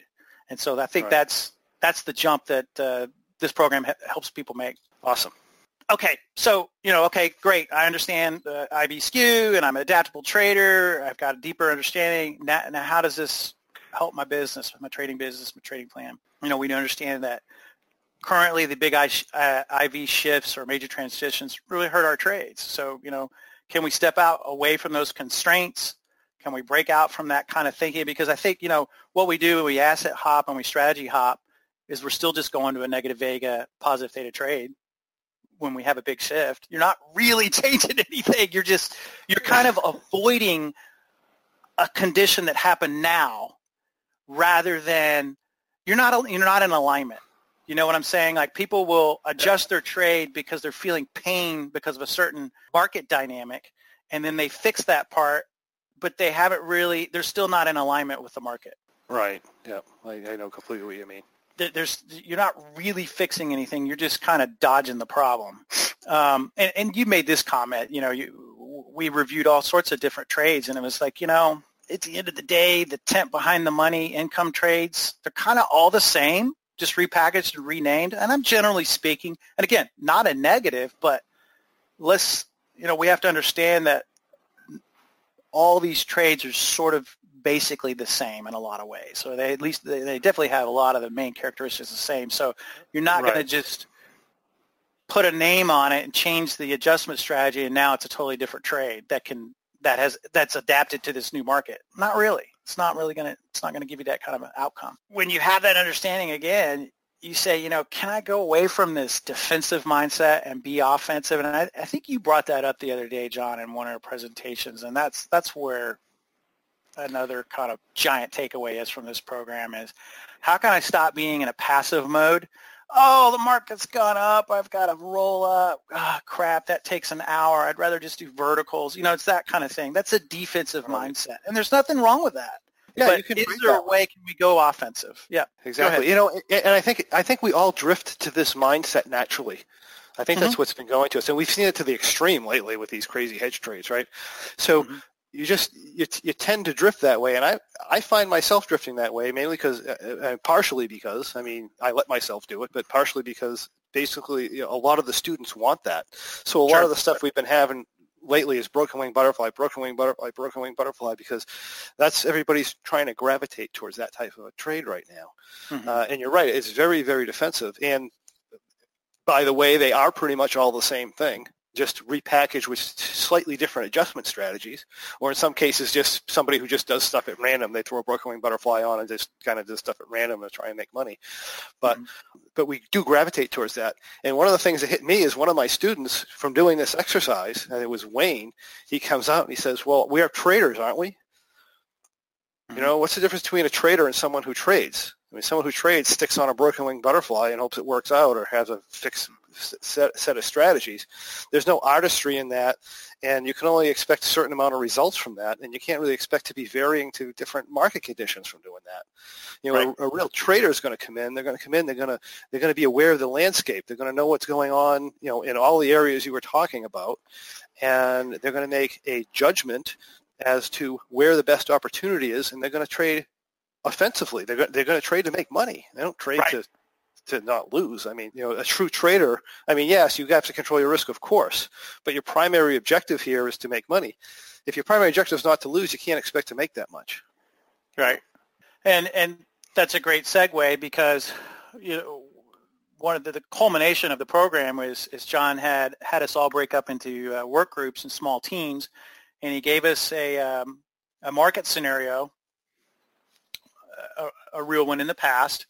[0.50, 1.10] And so I think right.
[1.10, 3.06] that's that's the jump that uh,
[3.38, 4.76] this program ha- helps people make.
[5.02, 5.32] Awesome
[5.90, 7.68] okay, so, you know, okay, great.
[7.72, 11.04] I understand the IV skew and I'm an adaptable trader.
[11.04, 12.38] I've got a deeper understanding.
[12.42, 13.54] Now, now how does this
[13.92, 16.18] help my business, my trading business, my trading plan?
[16.42, 17.42] You know, we understand that
[18.22, 22.62] currently the big uh, IV shifts or major transitions really hurt our trades.
[22.62, 23.30] So, you know,
[23.68, 25.94] can we step out away from those constraints?
[26.42, 28.04] Can we break out from that kind of thinking?
[28.06, 31.40] Because I think, you know, what we do, we asset hop and we strategy hop
[31.88, 34.70] is we're still just going to a negative vega, positive theta trade
[35.60, 36.66] when we have a big shift.
[36.70, 38.48] You're not really changing anything.
[38.50, 38.96] You're just
[39.28, 40.74] you're kind of avoiding
[41.78, 43.56] a condition that happened now
[44.26, 45.36] rather than
[45.86, 47.20] you're not you're not in alignment.
[47.66, 48.34] You know what I'm saying?
[48.34, 53.08] Like people will adjust their trade because they're feeling pain because of a certain market
[53.08, 53.70] dynamic
[54.10, 55.44] and then they fix that part
[56.00, 58.74] but they haven't really they're still not in alignment with the market.
[59.08, 59.42] Right.
[59.68, 59.80] Yeah.
[60.04, 61.22] I, I know completely what you mean
[61.68, 63.86] there's you're not really fixing anything.
[63.86, 65.64] You're just kind of dodging the problem.
[66.06, 67.90] Um, and, and you made this comment.
[67.90, 71.26] You know, you, we reviewed all sorts of different trades, and it was like, you
[71.26, 75.32] know, at the end of the day, the tent behind the money income trades, they're
[75.32, 78.14] kind of all the same, just repackaged and renamed.
[78.14, 81.22] And I'm generally speaking, and again, not a negative, but
[81.98, 84.04] let's, you know, we have to understand that
[85.52, 87.08] all these trades are sort of
[87.42, 89.12] basically the same in a lot of ways.
[89.14, 91.96] So they at least they, they definitely have a lot of the main characteristics the
[91.96, 92.30] same.
[92.30, 92.54] So
[92.92, 93.34] you're not right.
[93.34, 93.86] going to just
[95.08, 98.36] put a name on it and change the adjustment strategy and now it's a totally
[98.36, 101.80] different trade that can that has that's adapted to this new market.
[101.96, 102.44] Not really.
[102.62, 104.50] It's not really going to it's not going to give you that kind of an
[104.56, 104.96] outcome.
[105.08, 108.94] When you have that understanding again, you say, you know, can I go away from
[108.94, 111.38] this defensive mindset and be offensive?
[111.40, 113.92] And I, I think you brought that up the other day, John, in one of
[113.92, 115.98] our presentations, and that's that's where
[117.00, 119.92] another kind of giant takeaway is from this program is
[120.40, 122.48] how can I stop being in a passive mode
[122.94, 124.50] oh, the market's gone up.
[124.50, 125.82] I've got to roll up.
[125.92, 127.60] Ah, crap, that takes an hour.
[127.60, 128.96] I'd rather just do verticals.
[128.96, 129.92] You know, it's that kind of thing.
[129.92, 132.60] That's a defensive mindset, and there's nothing wrong with that.
[132.96, 135.24] Yeah, but you can is there a way can we go offensive?
[135.30, 136.08] Yeah, Exactly.
[136.08, 139.60] You know, and I think I think we all drift to this mindset naturally.
[140.18, 142.44] I think that's what's been going to us, and we've seen it to the extreme
[142.44, 144.06] lately with these crazy hedge trades, right?
[144.58, 144.86] So
[145.32, 147.58] you just you, you tend to drift that way, and I
[147.90, 151.92] I find myself drifting that way mainly because uh, uh, partially because I mean I
[151.92, 155.54] let myself do it, but partially because basically you know, a lot of the students
[155.54, 156.06] want that.
[156.44, 157.84] So a lot of the stuff we've been having
[158.22, 161.46] lately is broken wing butterfly, broken wing butterfly, broken wing butterfly, because
[161.98, 165.30] that's everybody's trying to gravitate towards that type of a trade right now.
[165.76, 165.86] Mhm.
[165.86, 167.76] Uh, and you're right; it's very, very defensive.
[167.82, 168.10] And
[169.26, 171.46] by the way, they are pretty much all the same thing,
[171.80, 174.84] just repackaged with slightly different adjustment strategies,
[175.18, 177.72] or in some cases, just somebody who just does stuff at random.
[177.72, 180.42] They throw a broken wing butterfly on and just kind of does stuff at random
[180.42, 181.18] to try and make money.
[181.80, 182.38] But mm-hmm.
[182.54, 183.96] but we do gravitate towards that.
[184.24, 186.76] And one of the things that hit me is one of my students from doing
[186.76, 188.52] this exercise, and it was Wayne.
[188.86, 191.14] He comes out and he says, "Well, we are traders, aren't we?" You
[192.74, 192.82] mm-hmm.
[192.82, 195.14] know, what's the difference between a trader and someone who trades?
[195.32, 198.12] I mean, someone who trades sticks on a broken wing butterfly and hopes it works
[198.12, 201.06] out or has a fixed set, set of strategies.
[201.50, 202.76] There's no artistry in that,
[203.22, 206.00] and you can only expect a certain amount of results from that, and you can't
[206.00, 209.02] really expect to be varying to different market conditions from doing that.
[209.62, 211.34] You know, a, a real trader is going to come in.
[211.34, 211.86] They're going to come in.
[211.86, 212.20] They're going to
[212.50, 213.86] they're going to be aware of the landscape.
[213.86, 215.10] They're going to know what's going on.
[215.20, 217.18] You know, in all the areas you were talking about,
[217.82, 219.96] and they're going to make a judgment
[220.44, 223.26] as to where the best opportunity is, and they're going to trade
[223.84, 224.44] offensively.
[224.44, 225.86] They're they're going to trade to make money.
[225.94, 226.64] They don't trade to
[227.26, 228.06] to not lose.
[228.06, 229.40] I mean, you know, a true trader.
[229.68, 231.68] I mean, yes, you have to control your risk, of course,
[232.04, 234.16] but your primary objective here is to make money.
[234.66, 237.22] If your primary objective is not to lose, you can't expect to make that much.
[237.96, 238.20] Right.
[238.84, 239.38] And and
[239.74, 241.32] that's a great segue because
[241.80, 242.22] you know
[242.98, 246.50] one of the, the culmination of the program was is John had had us all
[246.50, 248.88] break up into uh, work groups and small teams,
[249.42, 250.80] and he gave us a um,
[251.22, 252.32] a market scenario,
[254.18, 255.66] a, a real one in the past,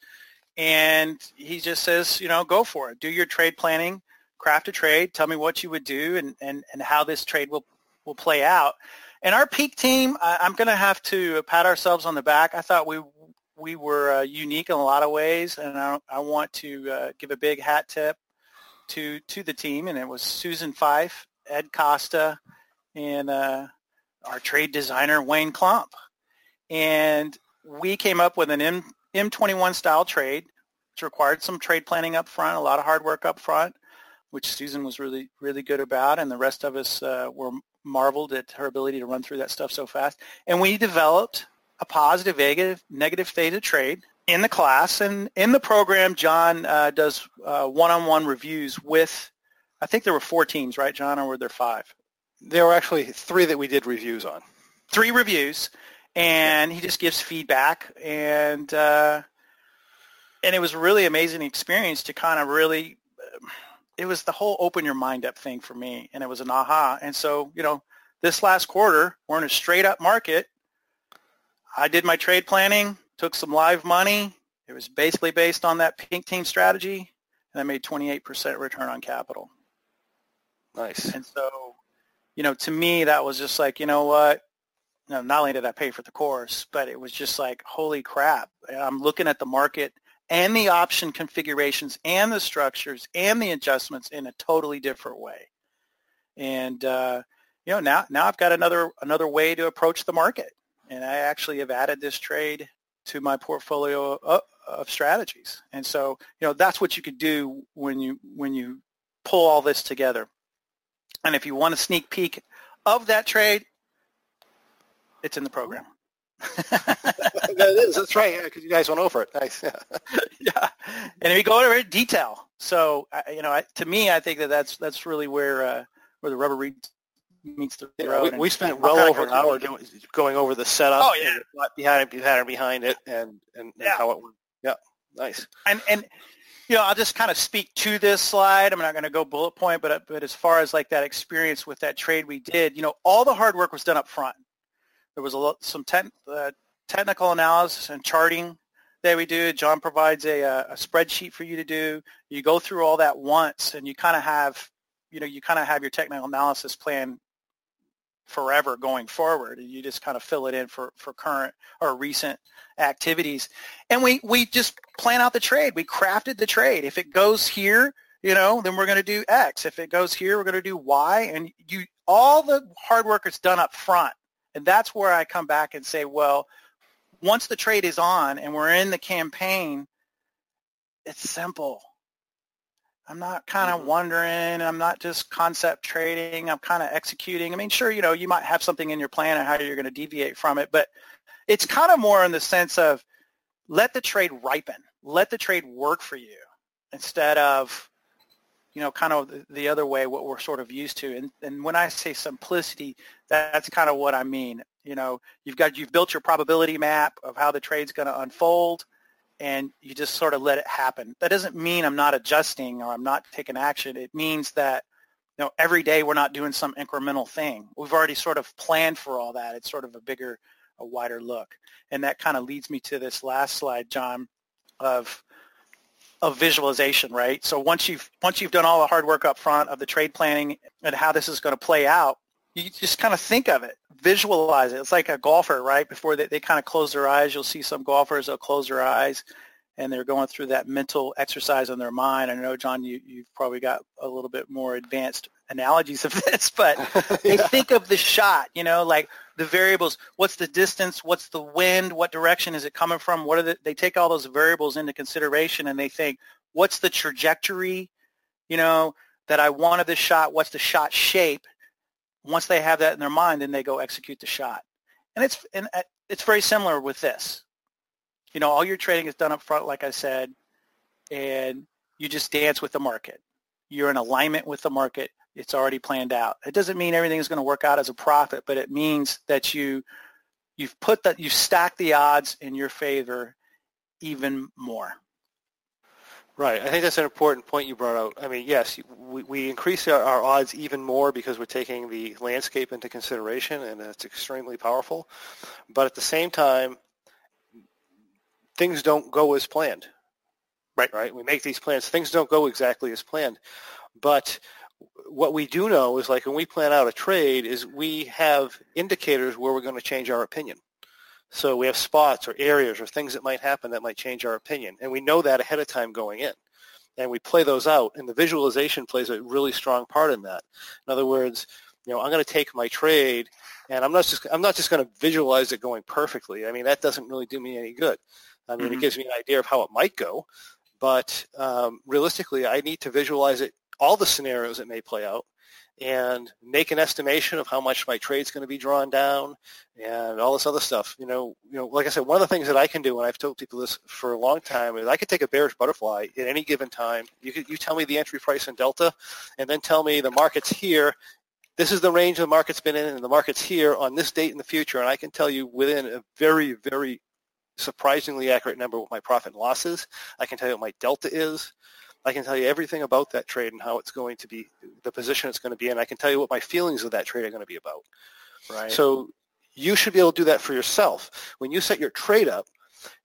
[0.61, 4.03] and he just says, you know, go for it, do your trade planning,
[4.37, 7.51] craft a trade, tell me what you would do, and and and how this trade
[7.51, 7.65] will
[8.05, 8.75] will play out.
[9.23, 12.55] And our pink team, I, I'm going to have to pat ourselves on the back.
[12.55, 13.01] I thought we
[13.57, 17.13] we were uh, unique in a lot of ways, and I, I want to uh,
[17.19, 18.19] give a big hat tip
[18.89, 19.89] to to the team.
[19.89, 22.39] And it was Susan Fife, Ed Costa,
[22.95, 23.67] and uh,
[24.27, 25.93] our trade designer Wayne Klump.
[26.69, 27.35] And
[27.67, 28.85] we came up with an M
[29.15, 30.45] M21 style trade,
[30.93, 33.75] which required some trade planning up front, a lot of hard work up front,
[34.31, 37.51] which Susan was really really good about, and the rest of us uh, were
[37.85, 40.21] marveled at her ability to run through that stuff so fast.
[40.47, 41.47] And we developed
[41.81, 45.01] a positive, negative, negative theta trade in the class.
[45.01, 49.31] And in the program, John uh, does uh, one-on-one reviews with,
[49.81, 51.85] I think there were four teams, right, John, or were there five?
[52.41, 54.41] There were actually three that we did reviews on.
[54.93, 55.71] Three reviews,
[56.15, 57.93] and he just gives feedback.
[58.03, 59.23] And uh,
[60.43, 62.99] and it was a really amazing experience to kind of really
[63.99, 66.09] it was the whole open your mind up thing for me.
[66.13, 66.99] And it was an aha.
[67.03, 67.83] And so you know
[68.23, 70.47] this last quarter we're in a straight up market.
[71.77, 74.35] I did my trade planning took some live money.
[74.67, 77.11] It was basically based on that pink team strategy.
[77.53, 79.51] And i made 28% return on capital.
[80.75, 81.13] Nice.
[81.13, 81.51] and so
[82.37, 84.43] you know to me that was just like you know what
[85.11, 88.03] no, not only did i pay for the course but it was just like holy
[88.03, 88.49] crap
[88.79, 89.93] i'm looking at the market
[90.31, 95.49] and the option configurations and the structures and the adjustments in a totally different way.
[96.37, 97.23] And uh,
[97.67, 100.53] you know now now I've got another another way to approach the market,
[100.89, 102.69] and I actually have added this trade
[103.07, 105.61] to my portfolio of, of strategies.
[105.73, 108.81] And so you know that's what you could do when you when you
[109.25, 110.29] pull all this together.
[111.25, 112.41] And if you want a sneak peek
[112.87, 113.65] of that trade,
[115.23, 115.85] it's in the program.
[116.71, 117.95] that is.
[117.97, 118.35] That's right.
[118.35, 119.29] Yeah, because you guys went over it.
[119.35, 119.63] Nice.
[119.63, 119.73] Yeah.
[120.41, 120.69] yeah,
[121.21, 122.49] and we go over in detail.
[122.59, 125.85] So I- you know, I, to me, I think that that's that's really where uh,
[126.21, 128.33] where the rubber meets the Yeah, road.
[128.33, 131.03] we, we spent well over an hour doing, going over the setup.
[131.05, 131.39] Oh, yeah.
[131.77, 133.97] behind it, behind, behind it, and and, and Yeah.
[133.99, 134.35] how it went.
[134.63, 134.75] Yeah,
[135.17, 135.47] nice.
[135.67, 136.05] and and
[136.69, 138.73] you know, I'll just kind of speak to this slide.
[138.73, 141.67] I'm not going to go bullet point, but but as far as like that experience
[141.67, 144.37] with that trade we did, you know, all the hard work was done up front.
[145.15, 146.53] There was a lot, some ten, uh,
[146.89, 148.57] technical analysis and charting
[149.03, 149.53] that we do.
[149.53, 152.03] John provides a, uh, a spreadsheet for you to do.
[152.29, 154.69] You go through all that once, and you kind of have,
[155.11, 157.19] you know, you kind of have your technical analysis plan
[158.27, 159.59] forever going forward.
[159.59, 162.39] And you just kind of fill it in for, for current or recent
[162.79, 163.49] activities.
[163.89, 165.75] And we, we just plan out the trade.
[165.75, 166.85] We crafted the trade.
[166.85, 167.93] If it goes here,
[168.23, 169.67] you know, then we're going to do X.
[169.67, 171.31] If it goes here, we're going to do Y.
[171.35, 174.13] And you, all the hard work is done up front.
[174.55, 176.47] And that's where I come back and say, well,
[177.23, 179.87] once the trade is on and we're in the campaign,
[181.07, 181.81] it's simple.
[183.09, 183.89] I'm not kind of mm-hmm.
[183.89, 184.63] wondering.
[184.63, 186.49] I'm not just concept trading.
[186.49, 187.53] I'm kind of executing.
[187.53, 189.75] I mean, sure, you know, you might have something in your plan and how you're
[189.75, 190.89] going to deviate from it, but
[191.49, 193.05] it's kind of more in the sense of
[193.69, 194.77] let the trade ripen.
[195.03, 196.37] Let the trade work for you
[196.93, 197.90] instead of,
[198.75, 201.17] you know, kind of the other way, what we're sort of used to.
[201.17, 202.97] And, and when I say simplicity,
[203.29, 204.63] that's kind of what I mean.
[204.85, 208.21] You know, you've got, you've built your probability map of how the trade's going to
[208.21, 208.85] unfold
[209.41, 211.17] and you just sort of let it happen.
[211.21, 213.97] That doesn't mean I'm not adjusting or I'm not taking action.
[213.97, 214.85] It means that
[215.39, 217.69] you know every day we're not doing some incremental thing.
[217.77, 219.57] We've already sort of planned for all that.
[219.57, 220.39] It's sort of a bigger,
[220.79, 221.55] a wider look,
[221.91, 224.29] and that kind of leads me to this last slide, John,
[224.79, 225.25] of
[226.23, 227.45] of visualization, right?
[227.45, 230.15] So once you've once you've done all the hard work up front of the trade
[230.15, 232.19] planning and how this is going to play out,
[232.55, 234.81] you just kind of think of it, visualize it.
[234.81, 235.89] It's like a golfer, right?
[235.89, 238.83] Before they, they kind of close their eyes, you'll see some golfers, they'll close their
[238.83, 239.25] eyes
[239.81, 242.31] and they're going through that mental exercise in their mind.
[242.31, 246.51] I know, John, you, you've probably got a little bit more advanced analogies of this,
[246.51, 247.17] but yeah.
[247.23, 249.09] they think of the shot, you know, like
[249.41, 253.39] the variables, what's the distance, what's the wind, what direction is it coming from, what
[253.39, 256.19] are the, they take all those variables into consideration and they think,
[256.53, 257.89] what's the trajectory,
[258.51, 258.95] you know,
[259.29, 261.47] that I want of this shot, what's the shot shape,
[262.23, 264.61] once they have that in their mind, then they go execute the shot.
[265.17, 265.81] And it's and uh,
[266.11, 267.43] it's very similar with this.
[268.35, 270.31] You know, all your trading is done up front, like I said,
[271.11, 271.67] and
[271.97, 273.23] you just dance with the market.
[273.71, 275.11] You're in alignment with the market.
[275.35, 276.37] It's already planned out.
[276.47, 279.21] It doesn't mean everything is going to work out as a profit, but it means
[279.29, 279.83] that you
[280.57, 283.37] you've put that you've stacked the odds in your favor
[284.01, 284.95] even more.
[286.37, 286.63] Right.
[286.63, 288.15] I think that's an important point you brought out.
[288.19, 292.17] I mean, yes, we, we increase our, our, odds even more because we're taking the
[292.19, 295.07] landscape into consideration, and it's extremely powerful.
[295.69, 296.79] But at the same time,
[298.57, 299.87] things don't go as planned.
[300.79, 300.93] Right.
[300.95, 301.15] Right.
[301.15, 301.87] We make these plans.
[301.91, 303.39] Things don't go exactly as planned.
[304.01, 304.39] But
[305.11, 308.59] what we do know is like when we plan out a trade is we have
[308.75, 310.57] indicators where we're going to change our opinion.
[311.31, 314.35] So we have spots or areas or things that might happen that might change our
[314.35, 314.77] opinion.
[314.81, 316.33] And we know that ahead of time going in.
[316.97, 317.93] And we play those out.
[317.97, 320.43] And the visualization plays a really strong part in that.
[320.87, 321.47] In other words,
[321.87, 323.29] you know, I'm going to take my trade
[323.69, 326.47] and I'm not just I'm not just going to visualize it going perfectly.
[326.47, 327.99] I mean, that doesn't really do me any good.
[328.49, 328.75] I mean, mm-hmm.
[328.75, 330.27] it gives me an idea of how it might go,
[330.81, 335.25] but um, realistically, I need to visualize it all the scenarios that may play out
[335.81, 339.35] and make an estimation of how much my trade's going to be drawn down
[339.83, 340.95] and all this other stuff.
[340.99, 342.99] You know, you know, like I said, one of the things that I can do,
[342.99, 345.55] and I've told people this for a long time, is I could take a bearish
[345.55, 347.07] butterfly at any given time.
[347.23, 348.93] You could, you tell me the entry price in delta,
[349.39, 350.95] and then tell me the market's here.
[351.57, 354.33] This is the range the market's been in, and the market's here on this date
[354.33, 357.01] in the future, and I can tell you within a very, very
[357.57, 359.87] surprisingly accurate number what my profit and loss is.
[360.19, 361.53] I can tell you what my delta is.
[362.05, 364.47] I can tell you everything about that trade and how it's going to be,
[364.83, 365.79] the position it's going to be in.
[365.79, 367.85] I can tell you what my feelings of that trade are going to be about.
[368.51, 368.73] Right.
[368.73, 369.11] So
[369.55, 371.35] you should be able to do that for yourself.
[371.39, 372.47] When you set your trade up,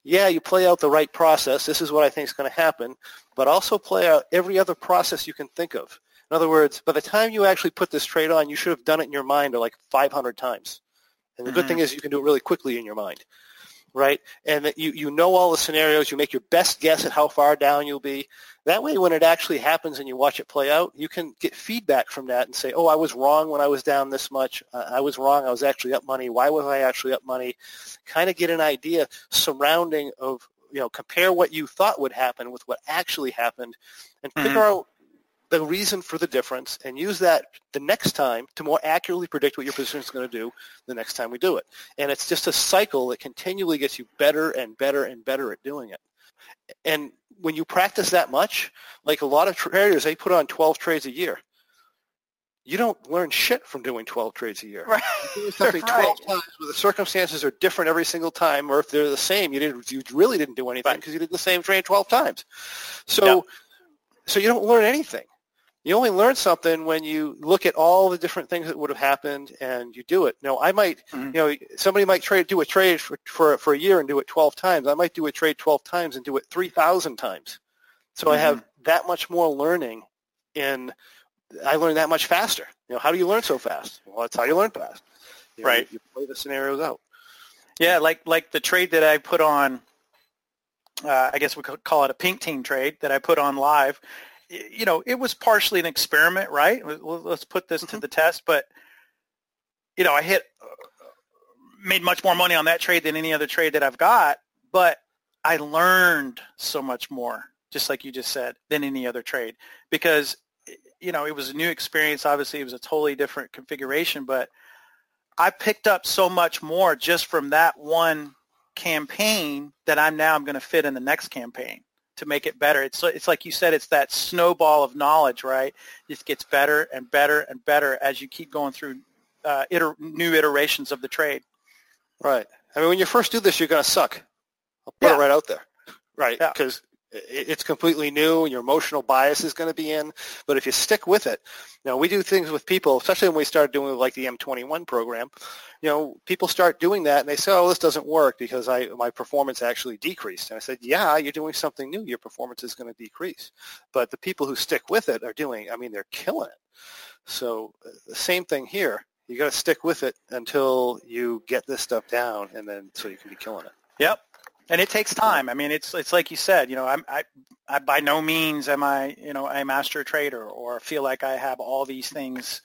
[0.03, 1.65] yeah, you play out the right process.
[1.65, 2.95] This is what I think is going to happen,
[3.35, 5.99] but also play out every other process you can think of.
[6.31, 8.85] In other words, by the time you actually put this trade on, you should have
[8.85, 10.81] done it in your mind like 500 times.
[11.37, 11.59] And the mm-hmm.
[11.59, 13.25] good thing is you can do it really quickly in your mind
[13.95, 14.19] right?
[14.45, 16.11] And that you, you know all the scenarios.
[16.11, 18.27] You make your best guess at how far down you'll be.
[18.65, 21.55] That way, when it actually happens and you watch it play out, you can get
[21.55, 24.61] feedback from that and say, oh, I was wrong when I was down this much.
[24.73, 25.45] Uh, I was wrong.
[25.45, 26.29] I was actually up money.
[26.29, 27.55] Why was I actually up money?
[28.05, 32.51] Kind of get an idea surrounding of, you know, compare what you thought would happen
[32.51, 33.77] with what actually happened
[34.23, 34.47] and mm-hmm.
[34.47, 34.87] figure out
[35.55, 39.57] the reason for the difference and use that the next time to more accurately predict
[39.57, 40.51] what your position is going to do
[40.85, 41.65] the next time we do it.
[41.97, 45.63] And it's just a cycle that continually gets you better and better and better at
[45.63, 45.99] doing it.
[46.83, 48.71] And when you practice that much,
[49.05, 51.39] like a lot of traders, they put on 12 trades a year.
[52.65, 54.85] You don't learn shit from doing 12 trades a year.
[54.85, 55.03] Right.
[55.37, 56.15] You something 12 right.
[56.27, 59.59] times, but the circumstances are different every single time, or if they're the same, you
[59.61, 61.13] didn't, you really didn't do anything because right.
[61.13, 62.43] you did the same trade 12 times.
[63.05, 63.43] So, yep.
[64.25, 65.23] so you don't learn anything
[65.85, 68.97] you only learn something when you look at all the different things that would have
[68.97, 70.35] happened and you do it.
[70.41, 71.27] Now, I might, mm-hmm.
[71.27, 74.17] you know, somebody might trade, do a trade for, for, for a year and do
[74.17, 74.87] it 12 times.
[74.87, 77.59] I might do a trade 12 times and do it 3,000 times.
[78.15, 78.33] So mm-hmm.
[78.33, 80.01] I have that much more learning
[80.55, 80.91] in,
[81.63, 82.67] I learn that much faster.
[82.89, 84.01] You know, how do you learn so fast?
[84.07, 85.03] Well, that's how you learn fast.
[85.55, 85.87] You know, Right.
[85.91, 86.99] You play the scenarios out.
[87.79, 89.81] Yeah, like like the trade that I put on,
[91.03, 93.57] uh, I guess we could call it a pink team trade that I put on
[93.57, 93.99] live.
[94.49, 96.81] You know, it was partially an experiment, right?
[96.85, 98.43] Let's put this to the test.
[98.45, 98.65] But
[99.97, 100.65] you know, I hit uh,
[101.83, 104.37] made much more money on that trade than any other trade that I've got.
[104.71, 104.97] But
[105.43, 109.55] I learned so much more, just like you just said, than any other trade
[109.89, 110.37] because
[110.99, 112.25] you know it was a new experience.
[112.25, 114.49] Obviously, it was a totally different configuration, but
[115.37, 118.35] I picked up so much more just from that one
[118.75, 121.81] campaign that I'm now I'm going to fit in the next campaign
[122.17, 122.81] to make it better.
[122.83, 125.73] It's it's like you said, it's that snowball of knowledge, right?
[126.07, 128.99] It just gets better and better and better as you keep going through
[129.43, 131.43] uh, iter- new iterations of the trade.
[132.23, 132.45] Right.
[132.75, 134.21] I mean, when you first do this, you're going to suck.
[134.87, 135.15] I'll put Yeah.
[135.15, 135.61] it right out there.
[136.17, 136.39] Right.
[136.39, 136.81] Because
[137.29, 140.11] it's completely new and your emotional bias is going to be in.
[140.47, 141.41] But if you stick with it,
[141.85, 145.29] know, we do things with people, especially when we start doing like the M21 program,
[145.81, 148.87] you know, people start doing that and they say, oh, this doesn't work because I,
[148.87, 150.49] my performance actually decreased.
[150.49, 152.03] And I said, yeah, you're doing something new.
[152.03, 153.51] Your performance is going to decrease.
[153.93, 156.79] But the people who stick with it are doing, I mean, they're killing it.
[157.25, 159.05] So uh, the same thing here.
[159.27, 163.07] You got to stick with it until you get this stuff down, and then so
[163.07, 163.71] you can be killing it.
[163.97, 164.19] Yep.
[164.69, 165.49] And it takes time.
[165.49, 166.69] I mean, it's it's like you said.
[166.69, 167.23] You know, I'm I,
[167.67, 171.37] I by no means am I you know a master trader or feel like I
[171.37, 172.61] have all these things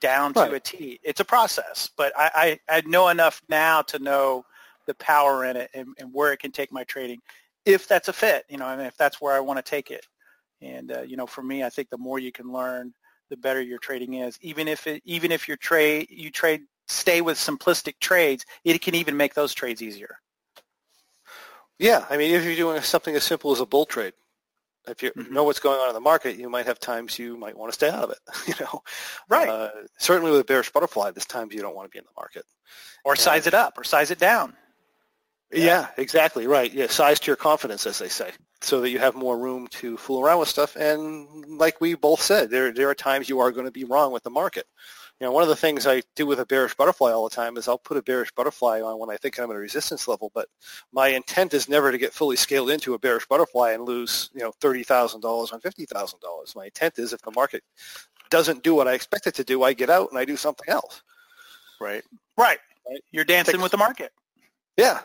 [0.00, 1.00] down to a T.
[1.02, 4.44] It's a process, but I, I I know enough now to know
[4.86, 7.20] the power in it and, and where it can take my trading,
[7.64, 8.44] if that's a fit.
[8.48, 10.06] You know, and if that's where I want to take it.
[10.60, 12.92] And uh, you know, for me, I think the more you can learn,
[13.30, 14.38] the better your trading is.
[14.42, 18.94] Even if it even if your trade you trade stay with simplistic trades, it can
[18.94, 20.18] even make those trades easier.
[21.78, 24.14] Yeah, I mean, if you're doing something as simple as a bull trade,
[24.88, 25.30] if you Mhm.
[25.30, 27.74] know what's going on in the market, you might have times you might want to
[27.74, 28.18] stay out of it.
[28.48, 28.82] You know,
[29.28, 29.48] Right.
[29.48, 32.10] Uh, certainly with a bearish butterfly, there's times you don't want to be in the
[32.20, 32.44] market.
[33.04, 34.56] or size it up or size it down.
[35.50, 35.88] Yeah.
[35.96, 36.70] exactly right.
[36.72, 39.96] Yeah, size to your confidence, as they say, so that you have more room to
[39.96, 40.76] fool around with stuff.
[40.76, 44.12] And like we both said, there there are times you are going to be wrong
[44.12, 44.66] with the market.
[45.20, 47.56] You know, one of the things I do with a bearish butterfly all the time
[47.56, 50.30] is I'll put a bearish butterfly on when I think I'm at a resistance level,
[50.32, 50.46] but
[50.92, 54.42] my intent is never to get fully scaled into a bearish butterfly and lose, you
[54.42, 56.54] know, thirty thousand dollars on fifty thousand dollars.
[56.54, 57.64] My intent is if the market
[58.30, 60.68] doesn't do what I expect it to do, I get out and I do something
[60.68, 61.02] else.
[61.80, 62.04] Right.
[62.36, 62.58] Right.
[62.88, 63.00] Right.
[63.10, 64.12] You're dancing Takes- with the market.
[64.76, 65.00] Yeah.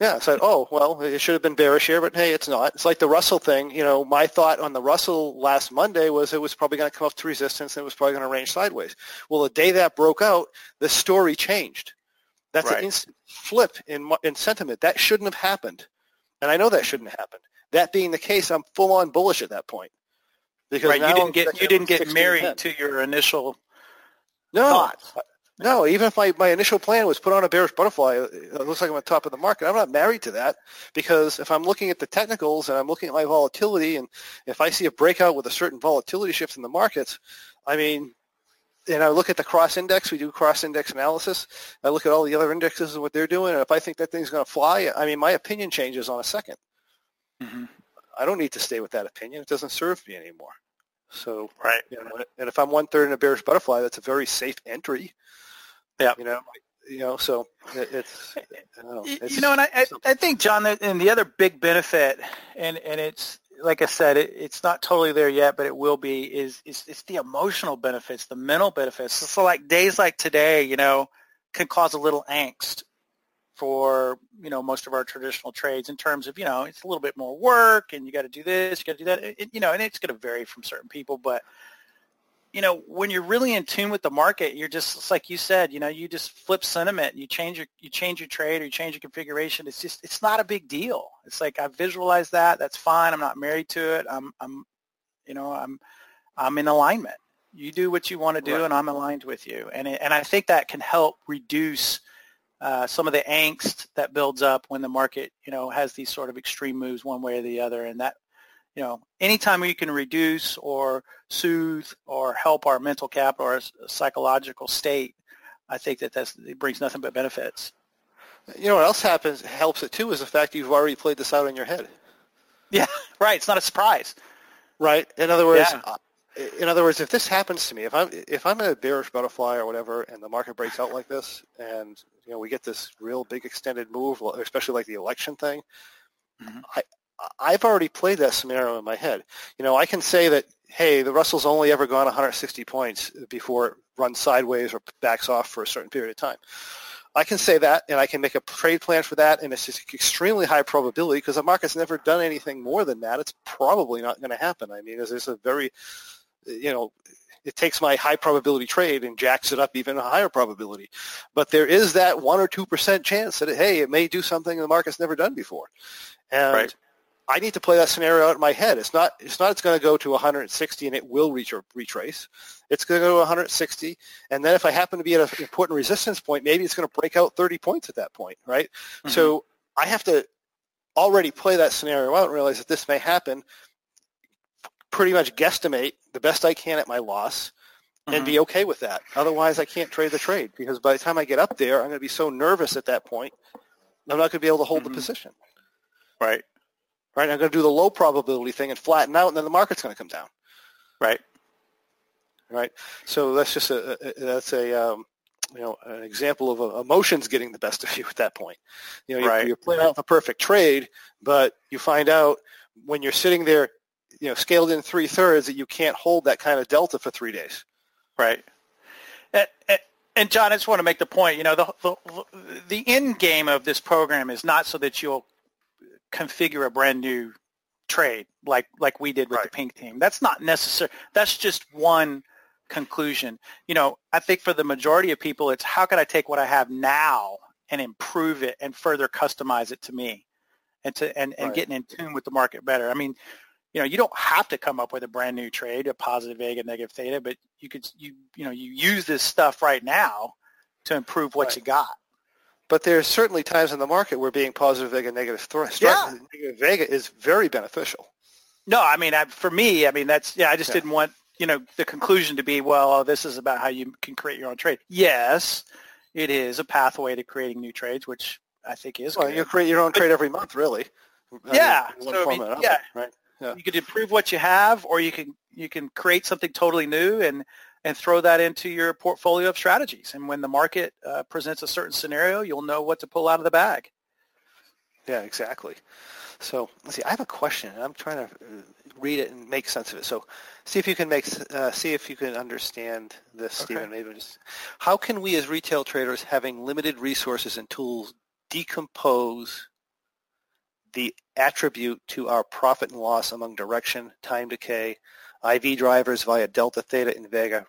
[0.00, 0.18] Yeah.
[0.18, 2.74] So, oh, well, it should have been bearish here, but hey, it's not.
[2.74, 3.70] It's like the Russell thing.
[3.70, 6.96] You know, my thought on the Russell last Monday was it was probably going to
[6.96, 8.96] come up to resistance and it was probably going to range sideways.
[9.30, 10.48] Well, the day that broke out,
[10.80, 11.92] the story changed.
[12.52, 12.78] That's Right.
[12.78, 14.80] an instant flip in, in sentiment.
[14.80, 15.86] That shouldn't have happened.
[16.42, 17.42] And I know that shouldn't have happened.
[17.72, 19.90] That being the case, I'm full on bullish at that point.
[20.70, 21.00] Because Right.
[21.00, 22.56] You I'm didn't get you didn't get married ten.
[22.56, 23.56] to your initial
[24.52, 25.12] no, thoughts.
[25.58, 28.80] No, even if my, my initial plan was put on a bearish butterfly, it looks
[28.80, 29.68] like I'm on top of the market.
[29.68, 30.56] I'm not married to that
[30.94, 34.08] because if I'm looking at the technicals and I'm looking at my volatility and
[34.46, 37.20] if I see a breakout with a certain volatility shift in the markets,
[37.66, 38.14] I mean,
[38.88, 41.46] and I look at the cross index, we do cross index analysis.
[41.84, 43.96] I look at all the other indexes and what they're doing, and if I think
[43.98, 46.56] that thing's going to fly, I mean, my opinion changes on a second.
[47.40, 47.68] Mhm.
[48.18, 49.42] I don't need to stay with that opinion.
[49.42, 50.52] It doesn't serve me anymore.
[51.10, 51.82] So Right.
[51.90, 54.56] you know, and if I'm one third in a bearish butterfly, that's a very safe
[54.66, 55.14] entry.
[56.00, 56.14] Yeah.
[56.18, 56.40] You know,
[56.88, 58.34] you know, so it, it's,
[58.82, 59.86] know, it's you know, and I, I.
[60.04, 62.20] I think John, and the other big benefit,
[62.56, 65.96] and and it's like I said, it, it's not totally there yet, but it will
[65.96, 66.24] be.
[66.24, 69.14] Is is it's the emotional benefits, the mental benefits.
[69.14, 71.08] So like days like today, you know,
[71.52, 72.82] can cause a little angst
[73.56, 76.88] for you know most of our traditional trades in terms of you know it's a
[76.88, 79.22] little bit more work and you got to do this, you got to do that,
[79.22, 81.42] it, you know, and it's going to vary from certain people, but
[82.54, 85.36] you know, when you're really in tune with the market, you're just it's like you
[85.36, 88.66] said, you know, you just flip sentiment, you change your you change your trade or
[88.66, 89.66] you change your configuration.
[89.66, 91.08] It's just it's not a big deal.
[91.24, 92.60] It's like I visualize that.
[92.60, 93.12] That's fine.
[93.12, 94.06] I'm not married to it.
[94.08, 94.64] I'm I'm
[95.26, 95.80] you know, I'm
[96.36, 97.16] I'm in alignment.
[97.52, 98.62] You do what you want to do Right.
[98.62, 99.68] and I'm aligned with you.
[99.74, 101.98] And it, and I think that can help reduce
[102.60, 106.08] uh, some of the angst that builds up when the market, you know, has these
[106.08, 107.84] sort of extreme moves one way or the other.
[107.84, 108.14] And that,
[108.76, 111.02] you know, anytime we can reduce or
[111.34, 115.14] soothe or help our mental cap or psychological state,
[115.68, 117.72] I think that that's, it brings nothing but benefits.
[118.58, 121.32] You know what else happens helps it too is the fact you've already played this
[121.32, 121.88] out in your head,
[122.70, 122.86] Yeah,
[123.20, 123.36] right.
[123.36, 124.14] It's not a surprise.
[124.78, 125.06] right?
[125.18, 125.80] In other words, Yeah.
[125.84, 125.96] uh,
[126.60, 129.56] in other words, if this happens to me, if I'm if I'm a bearish butterfly
[129.56, 132.90] or whatever, and the market breaks out like this, and you know we get this
[133.00, 135.62] real big extended move, especially like the election thing,
[136.42, 136.64] Mhm.
[136.74, 136.82] I
[137.38, 139.22] I've already played that scenario in my head.
[139.58, 143.66] You know, I can say that hey, the Russell's only ever gone 160 points before
[143.66, 146.36] it runs sideways or backs off for a certain period of time.
[147.16, 149.66] I can say that, and I can make a trade plan for that, and it's
[149.66, 153.20] just extremely high probability because the market's never done anything more than that.
[153.20, 154.72] It's probably not going to happen.
[154.72, 155.70] I mean, there's a very,
[156.44, 156.92] you know,
[157.44, 160.88] it takes my high probability trade and jacks it up even a higher probability.
[161.34, 164.58] But there is that one or two percent chance that hey, it may do something
[164.58, 165.66] the market's never done before,
[166.30, 166.74] and Right.
[167.28, 168.76] I need to play that scenario out in my head.
[168.76, 169.12] It's not.
[169.18, 169.50] It's not.
[169.50, 172.28] It's going to go to 160 and it will reach or retrace.
[172.70, 173.98] It's going to go to 160,
[174.30, 176.88] and then if I happen to be at an important resistance point, maybe it's going
[176.88, 178.68] to break out 30 points at that point, right?
[178.98, 179.10] Mm-hmm.
[179.10, 179.44] So
[179.76, 180.26] I have to
[180.96, 183.42] already play that scenario out and realize that this may happen.
[184.90, 187.52] Pretty much guesstimate the best I can at my loss,
[188.06, 188.42] and be mm-hmm.
[188.42, 189.02] okay with that.
[189.16, 191.88] Otherwise, I can't trade the trade because by the time I get up there, I'm
[191.88, 193.32] going to be so nervous at that point,
[194.10, 194.96] I'm not going to be able to hold the mm-hmm.
[194.96, 195.32] position.
[196.20, 196.42] Right.
[197.16, 197.30] Right?
[197.30, 199.82] I'm going to do the low probability thing and flatten out, and then the market's
[199.82, 200.26] going to come down.
[201.00, 201.20] Right.
[202.50, 202.70] Right?
[203.04, 205.04] So that's just a, a that's a um,
[205.54, 208.58] you know an example of uh, emotions getting the best of you at that point.
[209.08, 209.46] You know, you're, Right.
[209.46, 210.88] you're playing out the perfect trade,
[211.22, 212.38] but you find out
[212.84, 213.68] when you're sitting there,
[214.20, 217.10] you know, scaled in three thirds that you can't hold that kind of delta for
[217.10, 217.64] three days.
[218.18, 218.42] Right.
[219.32, 219.78] And, and-
[220.16, 221.38] and John, I just want to make the point.
[221.38, 221.96] You know, the, the
[222.68, 225.26] the end game of this program is not so that you'll
[226.14, 227.32] configure a brand new
[227.88, 229.98] trade like like we did with the pink team.
[229.98, 230.90] That's not necessary.
[231.12, 232.22] That's just one
[232.70, 233.38] conclusion.
[233.68, 236.38] You know, I think for the majority of people, it's how can I take what
[236.38, 237.36] I have now
[237.68, 240.24] and improve it and further customize it to me,
[240.84, 241.54] and to and, and Right.
[241.54, 242.90] getting in tune with the market better.
[242.90, 243.14] I mean,
[243.74, 246.38] you know, you don't have to come up with a brand new trade, a positive
[246.38, 250.34] vega, negative theta, but you could, you, you know, you use this stuff right now
[250.84, 251.56] to improve what Right.
[251.56, 251.88] you got.
[252.68, 256.16] But there's certainly times in the market where being positive vega, negative, thro- Yeah.
[256.32, 258.06] negative vega is very beneficial.
[258.66, 260.74] No, I mean, I, for me, I mean, that's, yeah, I just Yeah.
[260.74, 263.92] didn't want, you know, the conclusion to be, well, oh, this is about how you
[264.00, 264.78] can create your own trade.
[264.88, 265.64] Yes,
[266.14, 269.36] it is a pathway to creating new trades, which I think is Well, good.
[269.36, 270.86] you create your own trade every month, really.
[271.32, 272.78] I mean, Yeah, so, I mean, or another, yeah.
[272.94, 273.12] right.
[273.40, 273.54] Yeah.
[273.56, 277.20] you could improve what you have or you can you can create something totally new
[277.20, 277.44] and
[277.84, 281.68] and throw that into your portfolio of strategies and when the market uh, presents a
[281.68, 283.90] certain scenario you'll know what to pull out of the bag
[285.08, 285.74] Yeah, exactly.
[286.40, 287.02] So let's see.
[287.04, 287.72] I have a question.
[287.78, 288.62] I'm trying to uh,
[288.98, 290.04] read it and make sense of it.
[290.04, 290.24] So
[290.64, 293.74] see if you can make uh, see if you can understand this, Okay.
[293.74, 293.90] Stephen.
[293.90, 294.38] Maybe just
[294.78, 298.14] how can we as retail traders, having limited resources and tools,
[298.50, 299.68] decompose
[300.94, 304.96] the attribute to our profit and loss among direction, time decay,
[305.44, 307.66] IV drivers via delta, theta, and vega,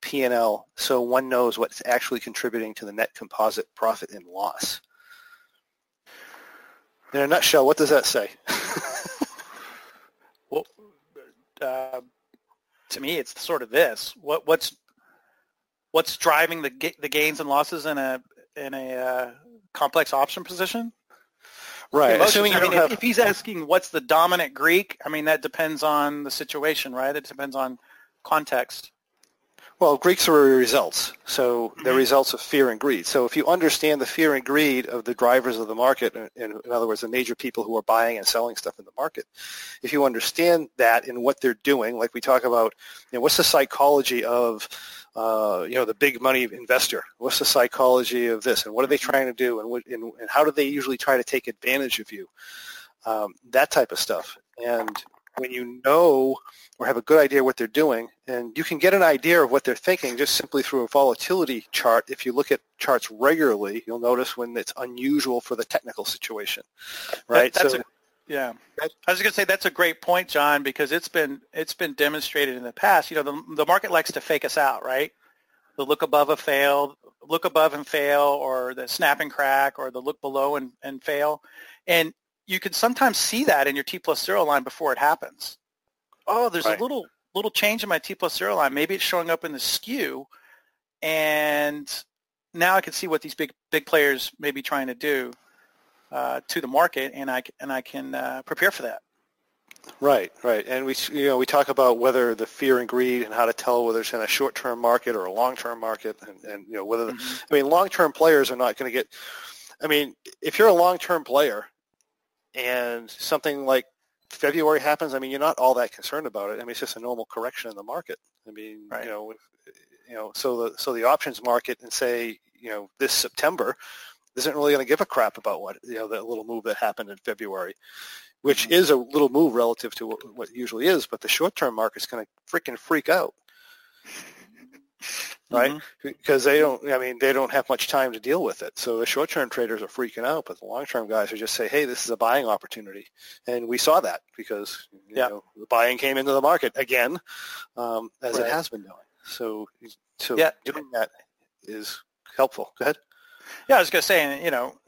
[0.00, 4.80] P&L, so one knows what's actually contributing to the net composite profit and loss.
[7.12, 8.30] In a nutshell, what does that say?
[10.50, 10.64] well
[11.60, 12.00] uh,
[12.90, 14.76] to me it's sort of this what what's
[15.90, 18.22] what's driving the the gains and losses in a
[18.56, 19.30] in a uh,
[19.72, 20.92] complex option position
[21.92, 22.16] right.
[22.16, 22.30] Emotions.
[22.30, 25.42] Assuming I mean, if, have if he's asking what's the dominant Greek, I mean that
[25.42, 27.14] depends on the situation, right?
[27.14, 27.78] It depends on
[28.24, 28.90] context.
[29.80, 31.96] Well, Greeks are results, so they're Mm-hmm.
[31.96, 33.06] results of fear and greed.
[33.06, 36.60] So if you understand the fear and greed of the drivers of the market, in,
[36.64, 39.26] in other words, the major people who are buying and selling stuff in the market,
[39.82, 42.74] if you understand that and what they're doing, like we talk about,
[43.12, 44.68] you know, what's the psychology of,
[45.14, 47.04] uh, you know, the big money investor?
[47.18, 49.10] What's the psychology of this, and what are they Mm-hmm.
[49.10, 52.00] trying to do, and, what, and, and how do they usually try to take advantage
[52.00, 52.28] of you?
[53.06, 54.90] Um, that type of stuff, and
[55.38, 56.36] when you know
[56.78, 59.50] or have a good idea what they're doing, and you can get an idea of
[59.50, 62.04] what they're thinking just simply through a volatility chart.
[62.08, 66.62] If you look at charts regularly, you'll notice when it's unusual for the technical situation,
[67.28, 67.52] right?
[67.52, 67.84] That- that's so, a,
[68.28, 68.52] yeah.
[68.78, 71.74] That- I was going to say that's a great point, John, because it's been it's
[71.74, 73.10] been demonstrated in the past.
[73.10, 75.10] You know, the the market likes to fake us out, right?
[75.76, 79.90] The look above a fail, look above and fail, or the snap and crack, or
[79.90, 81.40] the look below and, and fail,
[81.86, 82.12] and
[82.48, 85.58] you can sometimes see that in your T plus zero line before it happens.
[86.26, 86.78] Oh, there's Right.
[86.78, 88.74] a little little change in my T plus zero line.
[88.74, 90.26] Maybe it's showing up in the skew,
[91.02, 91.88] and
[92.54, 95.30] now I can see what these big big players may be trying to do
[96.10, 99.02] uh, to the market, and I and I can uh, prepare for that.
[100.00, 103.32] Right, right, and we you know we talk about whether the fear and greed and
[103.32, 106.66] how to tell whether it's in a short-term market or a long-term market, and, and
[106.66, 107.12] you know whether the,
[107.50, 109.06] I mean long-term players are not going to get.
[109.82, 111.66] I mean, if you're a long-term player,
[112.54, 113.84] and something like
[114.30, 116.54] February happens, I mean you're not all that concerned about it.
[116.54, 118.18] I mean it's just a normal correction in the market.
[118.46, 119.04] I mean Right.
[119.04, 119.32] you know
[120.08, 123.76] you know so the so the options market and say you know this September
[124.36, 126.76] isn't really going to give a crap about what you know that little move that
[126.76, 127.74] happened in February
[128.42, 128.72] which mm-hmm.
[128.74, 132.24] is a little move relative to what, what usually is, but the short-term market's going
[132.24, 133.34] to freaking freak out.
[135.50, 135.70] right?
[135.70, 136.08] Mm-hmm.
[136.08, 138.78] Because they don't, I mean, they don't have much time to deal with it.
[138.78, 141.84] So the short-term traders are freaking out, but the long-term guys are just say, hey,
[141.84, 143.06] this is a buying opportunity.
[143.46, 145.28] And we saw that because you Yeah.
[145.28, 147.18] know, the buying came into the market again,
[147.76, 148.46] um, as Right.
[148.46, 148.94] it has been doing.
[149.24, 149.68] So,
[150.18, 150.50] so Yeah.
[150.64, 151.10] doing that
[151.62, 152.02] is
[152.36, 152.72] helpful.
[152.78, 152.98] Go ahead.
[153.68, 154.78] Yeah, I was going to say, you know,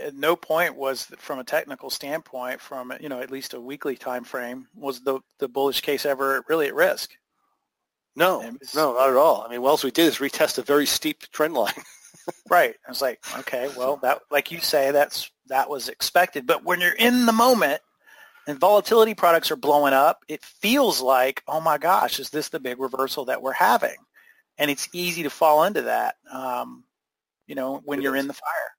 [0.00, 3.96] at no point was from a technical standpoint, from you know at least a weekly
[3.96, 7.10] time frame, was the the bullish case ever really at risk.
[8.16, 9.42] No, was- no, not at all.
[9.46, 11.72] I mean, well, Wells, we did is retest a very steep trend line.
[12.48, 12.76] Right.
[12.86, 16.46] I was like, okay, well, that like you say, that's that was expected.
[16.46, 17.80] But when you're in the moment
[18.46, 22.60] and volatility products are blowing up, it feels like, oh my gosh, is this the
[22.60, 23.96] big reversal that we're having?
[24.58, 26.84] And it's easy to fall into that, um,
[27.48, 28.20] you know, when It you're is.
[28.20, 28.70] in the fire.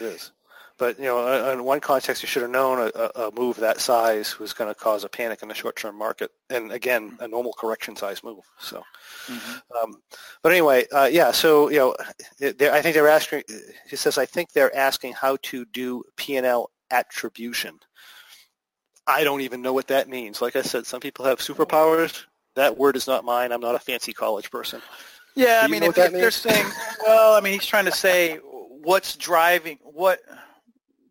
[0.00, 0.30] It is.
[0.78, 3.80] But, you know, uh, in one context, you should have known a, a move that
[3.80, 6.30] size was going to cause a panic in the short-term market.
[6.50, 8.44] And again, a normal correction size move.
[8.60, 8.84] So,
[9.82, 10.00] um,
[10.42, 11.96] but anyway, uh, yeah, so, you know,
[12.40, 13.42] I think they're asking,
[13.90, 17.80] he says, I think they're asking how to do P&L attribution.
[19.08, 20.40] I don't even know what that means.
[20.40, 22.24] Like I said, some people have superpowers.
[22.54, 23.52] That word is not mine.
[23.52, 24.80] I'm not a fancy college person.
[25.34, 26.66] Yeah, I mean, if, if they're saying,
[27.06, 30.20] well, I mean, he's trying to say what's driving what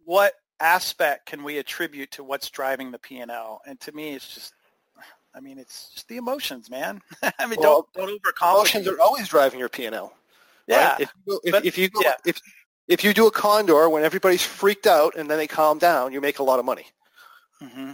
[0.08, 0.32] what
[0.62, 3.60] aspect can we attribute to what's driving the P and L?
[3.68, 4.54] And to me, it's just,
[5.36, 7.02] I mean, it's just the emotions, man.
[7.38, 8.54] I mean, Well, don't don't overcomplicate.
[8.56, 10.14] Emotions are always driving your P&L.
[10.66, 11.02] yeah, Right?
[11.02, 12.14] If you, if, but- if you go, yeah.
[12.26, 12.40] if
[12.88, 16.22] if you do a condor when everybody's freaked out and then they calm down, you
[16.22, 16.86] make a lot of money,
[17.62, 17.92] hmm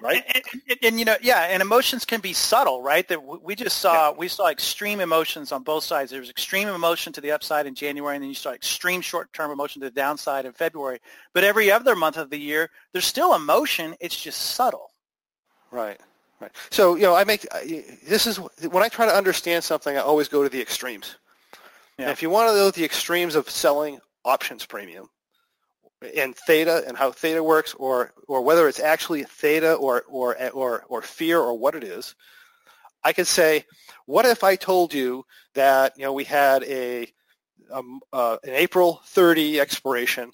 [0.00, 0.24] right?
[0.34, 3.06] And, and, and, you know, yeah, and emotions can be subtle, right?
[3.08, 6.10] That we just saw, we saw extreme emotions on both sides.
[6.10, 9.50] There was extreme emotion to the upside in January, and then you saw extreme short-term
[9.50, 11.00] emotion to the downside in February.
[11.32, 13.94] But every other month of the year, there's still emotion.
[14.00, 14.90] It's just subtle.
[15.70, 16.00] Right.
[16.40, 16.52] Right.
[16.70, 17.46] So you know, I make
[18.06, 21.16] this is when I try to understand something, I always go to the extremes.
[21.98, 22.12] And Yeah.
[22.12, 25.10] if you want to know the extremes of selling options premium
[26.16, 30.84] and theta and how theta works, or or whether it's actually theta or or or
[30.88, 32.14] or fear or what it is,
[33.04, 33.64] I could say,
[34.06, 35.24] what if I told you
[35.54, 37.12] that you know we had a
[37.70, 40.32] um, uh, an April 30 expiration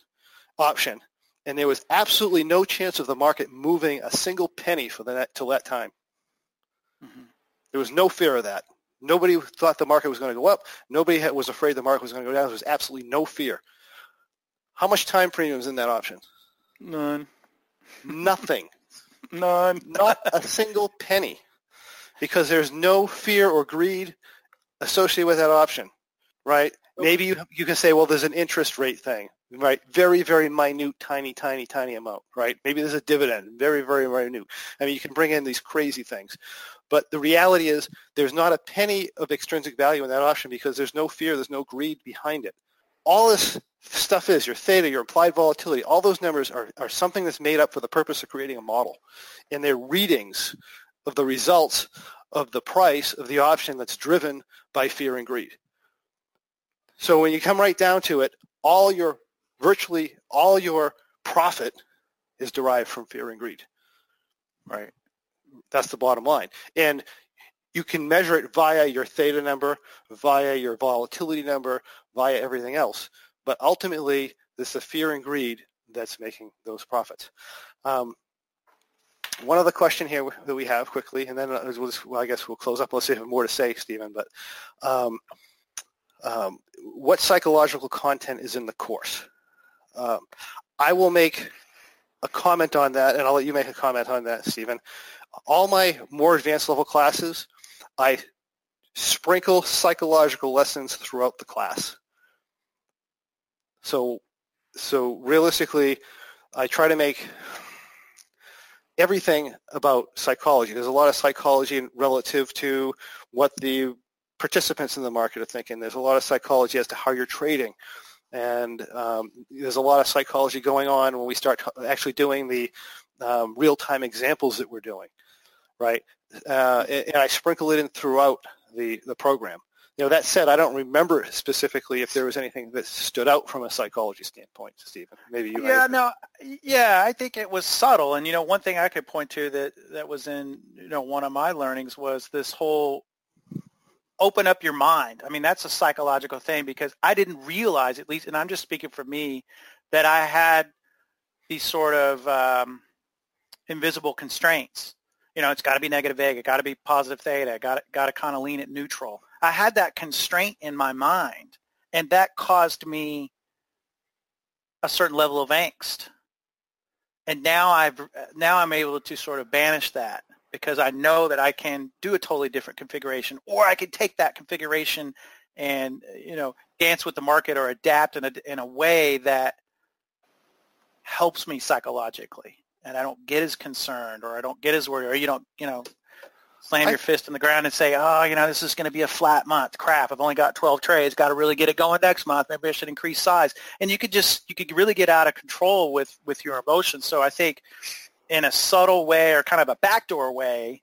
[0.58, 1.00] option,
[1.44, 5.14] and there was absolutely no chance of the market moving a single penny for the
[5.14, 5.90] net till that time.
[7.04, 7.26] Mhm.
[7.72, 8.64] There was no fear of that.
[9.02, 10.60] Nobody thought the market was going to go up.
[10.88, 12.46] Nobody had, was afraid the market was going to go down.
[12.46, 13.60] There was absolutely no fear.
[14.76, 16.18] How much time premium is in that option?
[16.80, 17.26] None.
[18.04, 18.68] Nothing.
[19.32, 19.80] None.
[19.86, 21.40] Not a single penny.
[22.20, 24.14] Because there's no fear or greed
[24.80, 25.90] associated with that option,
[26.44, 26.72] right?
[26.98, 29.80] Maybe you, you can say, well, there's an interest rate thing, right?
[29.92, 32.56] Very, very minute, tiny, tiny, tiny amount, right?
[32.64, 34.46] Maybe there's a dividend, very, very minute.
[34.80, 36.36] I mean, you can bring in these crazy things.
[36.88, 40.76] But the reality is there's not a penny of extrinsic value in that option because
[40.76, 42.54] there's no fear, there's no greed behind it.
[43.04, 47.24] All this stuff is your theta, your implied volatility, all those numbers are, are something
[47.24, 48.96] that's made up for the purpose of creating a model.
[49.50, 50.56] And they're readings
[51.06, 51.88] of the results
[52.32, 54.42] of the price of the option that's driven
[54.72, 55.52] by fear and greed.
[56.98, 59.18] So when you come right down to it, all your,
[59.60, 60.94] virtually all your
[61.24, 61.74] profit
[62.38, 63.62] is derived from fear and greed.
[64.66, 64.90] Right?
[65.70, 66.48] That's the bottom line.
[66.74, 67.04] And
[67.74, 69.76] you can measure it via your theta number,
[70.10, 71.82] via your volatility number,
[72.14, 73.10] via everything else.
[73.46, 75.62] But ultimately, it's the fear and greed
[75.92, 77.30] that's making those profits.
[77.84, 78.14] Um,
[79.44, 82.26] one other question here that we have quickly, and then uh, we'll just, well, I
[82.26, 84.12] guess we'll close up unless you have more to say, Stephen.
[84.14, 84.26] But
[84.82, 85.18] um,
[86.24, 86.58] um,
[86.94, 89.28] what psychological content is in the course?
[89.94, 90.20] Um,
[90.78, 91.50] I will make
[92.22, 94.78] a comment on that, and I'll let you make a comment on that, Stephen.
[95.46, 97.46] All my more advanced level classes,
[97.98, 98.18] I
[98.94, 101.96] sprinkle psychological lessons throughout the class.
[103.86, 104.18] So,
[104.74, 105.98] so realistically,
[106.56, 107.28] I try to make
[108.98, 110.72] everything about psychology.
[110.72, 112.92] There's a lot of psychology relative to
[113.30, 113.94] what the
[114.40, 115.78] participants in the market are thinking.
[115.78, 117.74] There's a lot of psychology as to how you're trading.
[118.32, 122.72] And um, there's a lot of psychology going on when we start actually doing the
[123.20, 125.10] um, real-time examples that we're doing,
[125.78, 126.02] right?
[126.44, 128.44] Uh, and, I sprinkle it in throughout
[128.76, 129.60] the, the program.
[129.98, 133.48] You know, that said, I don't remember specifically if there was anything that stood out
[133.48, 135.16] from a psychology standpoint, Stephen.
[135.30, 135.66] Maybe you.
[135.66, 136.10] Yeah, no,
[136.62, 138.16] yeah, I think it was subtle.
[138.16, 141.00] And you know, one thing I could point to that that was in you know
[141.00, 143.06] one of my learnings was this whole
[144.18, 145.22] open up your mind.
[145.24, 148.62] I mean, that's a psychological thing because I didn't realize, at least, and I'm just
[148.62, 149.44] speaking for me,
[149.92, 150.68] that I had
[151.48, 152.80] these sort of um,
[153.68, 154.94] invisible constraints.
[155.34, 158.06] you know, it's got to be negative vega, got to be positive theta, got got
[158.06, 159.22] to kind of lean at neutral.
[159.42, 161.58] I had that constraint in my mind,
[161.92, 163.32] and that caused me
[164.82, 166.08] a certain level of angst.
[167.26, 168.00] And now I've
[168.34, 172.14] now I'm able to sort of banish that because I know that I can do
[172.14, 175.14] a totally different configuration, or I can take that configuration
[175.56, 179.54] and you know dance with the market or adapt in a in a way that
[181.02, 182.56] helps me psychologically
[182.86, 185.44] and I don't get as concerned or I don't get as worried or you don't,
[185.58, 185.82] you know,
[186.66, 188.86] slam I, your fist in the ground and say, oh, you know, this is going
[188.86, 189.78] to be a flat month.
[189.78, 191.14] Crap, I've only got 12 trades.
[191.14, 192.48] Got to really get it going next month.
[192.50, 193.54] Maybe I should increase size.
[193.80, 197.04] And you could just, you could really get out of control with, with your emotions.
[197.04, 197.62] So I think
[198.28, 200.82] in a subtle way or kind of a backdoor way,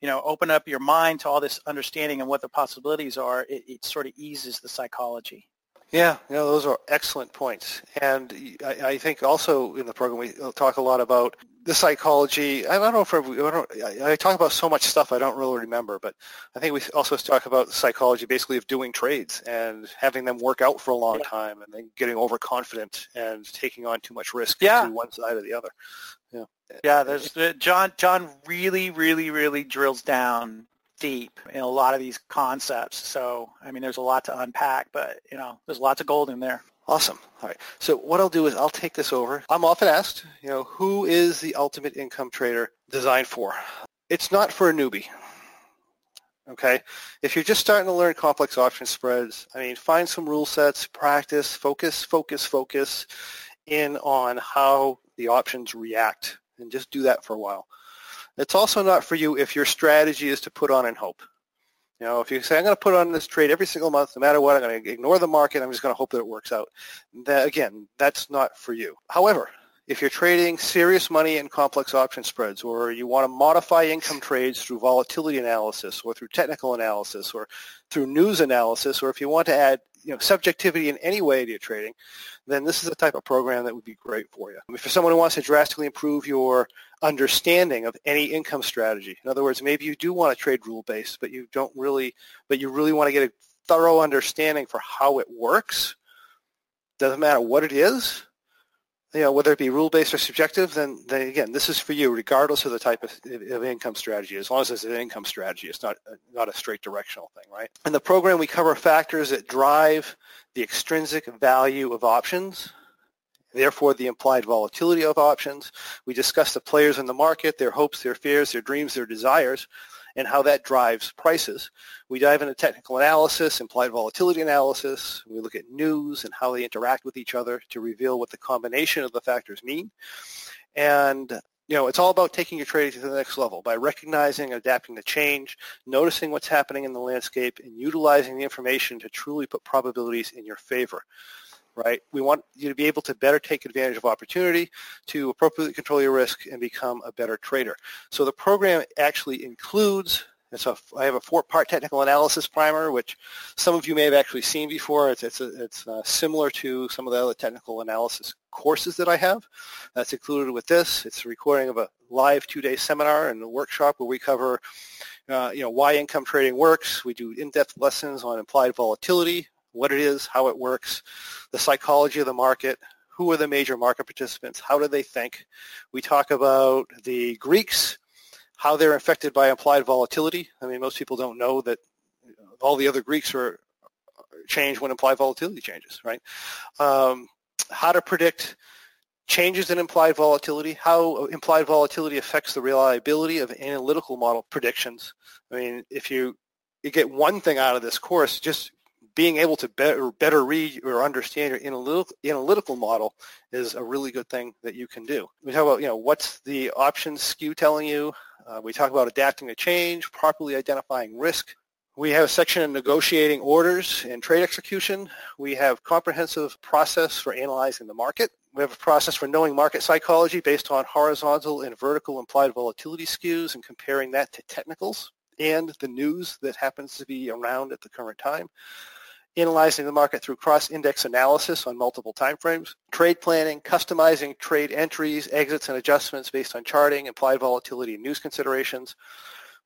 [0.00, 3.46] you know, open up your mind to all this understanding and what the possibilities are,
[3.48, 5.48] it, it sort of eases the psychology.
[5.94, 7.80] Yeah, yeah, those are excellent points.
[8.02, 12.66] And I, I, think also in the program we talk a lot about the psychology.
[12.66, 15.60] I don't know if I, don't, I talk about so much stuff I don't really
[15.60, 16.16] remember, but
[16.56, 20.38] I think we also talk about the psychology basically of doing trades and having them
[20.38, 21.28] work out for a long yeah.
[21.28, 24.82] time and then getting overconfident and taking on too much risk yeah.
[24.82, 25.70] to one side or the other.
[26.32, 26.44] Yeah.
[26.82, 30.66] Yeah, there's uh, John John really really really drills down
[31.00, 32.96] deep in a lot of these concepts.
[32.96, 36.30] So, I mean, there's a lot to unpack, but, you know, there's lots of gold
[36.30, 36.62] in there.
[36.86, 37.18] Awesome.
[37.42, 37.56] All right.
[37.78, 39.42] So what I'll do is I'll take this over.
[39.48, 43.54] I'm often asked, you know, who is the ultimate income trader designed for?
[44.10, 45.06] It's not for a newbie.
[46.48, 46.80] Okay.
[47.22, 50.86] If you're just starting to learn complex option spreads, I mean, find some rule sets,
[50.86, 53.06] practice, focus, focus, focus
[53.66, 57.66] in on how the options react and just do that for a while.
[58.36, 61.22] It's also not for you if your strategy is to put on and hope.
[62.00, 64.12] You know, if you say, I'm going to put on this trade every single month,
[64.16, 66.18] no matter what, I'm going to ignore the market, I'm just going to hope that
[66.18, 66.68] it works out.
[67.24, 68.96] That, again, that's not for you.
[69.08, 69.48] However,
[69.86, 74.20] if you're trading serious money in complex option spreads, or you want to modify income
[74.20, 77.48] trades through volatility analysis, or through technical analysis, or
[77.90, 81.44] through news analysis, or if you want to add you know, subjectivity in any way
[81.44, 81.92] to your trading,
[82.46, 84.58] then this is the type of program that would be great for you.
[84.70, 86.68] If you're someone who wants to drastically improve your
[87.04, 91.20] understanding of any income strategy, in other words, maybe you do want to trade rule-based,
[91.20, 92.14] but you don't really,
[92.48, 93.32] but you really want to get a
[93.68, 95.96] thorough understanding for how it works,
[96.98, 98.24] doesn't matter what it is,
[99.14, 102.10] you know, whether it be rule-based or subjective, then, then again, this is for you,
[102.10, 103.12] regardless of the type of,
[103.52, 104.36] of, income strategy.
[104.36, 105.96] As long as it's an income strategy, it's not
[106.32, 107.70] not a straight directional thing, right?
[107.86, 110.16] In the program, we cover factors that drive
[110.54, 112.72] the extrinsic value of options,
[113.54, 115.72] therefore the implied volatility of options.
[116.04, 119.66] We discuss the players in the market, their hopes, their fears, their dreams, their desires,
[120.16, 121.70] and how that drives prices.
[122.08, 125.22] We dive into technical analysis, implied volatility analysis.
[125.26, 128.36] We look at news and how they interact with each other to reveal what the
[128.36, 129.90] combination of the factors mean.
[130.76, 134.52] And you know, it's all about taking your trading to the next level by recognizing
[134.52, 135.56] and adapting to change,
[135.86, 140.44] noticing what's happening in the landscape, and utilizing the information to truly put probabilities in
[140.44, 141.04] your favor
[141.76, 142.00] right?
[142.12, 144.70] We want you to be able to better take advantage of opportunity,
[145.06, 147.76] to appropriately control your risk, and become a better trader.
[148.10, 153.18] So the program actually includes it's a, I have a four-part technical analysis primer, which
[153.56, 155.10] some of you may have actually seen before.
[155.10, 159.08] It's, it's, a, it's uh, similar to some of the other technical analysis courses that
[159.08, 159.44] I have.
[159.94, 161.04] That's included with this.
[161.06, 164.60] It's a recording of a live two-day seminar and a workshop where we cover
[165.28, 167.04] uh, you know, why income trading works.
[167.04, 171.02] We do in-depth lessons on implied volatility, what it is, how it works,
[171.50, 172.78] the psychology of the market,
[173.08, 175.46] who are the major market participants, how do they think.
[175.92, 177.98] We talk about the Greeks,
[178.56, 180.48] how they're affected by implied volatility.
[180.62, 181.78] I mean, most people don't know that
[182.60, 183.60] all the other Greeks are
[184.48, 186.20] change when implied volatility changes, right?
[186.78, 187.28] Um,
[187.70, 188.56] how to predict
[189.26, 195.14] changes in implied volatility, how implied volatility affects the reliability of analytical model predictions.
[195.50, 196.36] I mean, if you,
[196.82, 198.72] you get one thing out of this course, just
[199.14, 203.14] being able to better, better read or understand your analytical, analytical model
[203.52, 205.28] is a really good thing that you can do.
[205.42, 208.12] We talk about, you know, what's the options skew telling you.
[208.46, 211.54] Uh, we talk about adapting to change, properly identifying risk.
[211.96, 215.08] We have a section on negotiating orders and trade execution.
[215.38, 218.32] We have comprehensive process for analyzing the market.
[218.52, 223.06] We have a process for knowing market psychology based on horizontal and vertical implied volatility
[223.06, 227.80] skews and comparing that to technicals and the news that happens to be around at
[227.80, 228.48] the current time
[229.36, 235.68] analyzing the market through cross-index analysis on multiple timeframes, trade planning, customizing trade entries, exits,
[235.68, 238.94] and adjustments based on charting, implied volatility, and news considerations.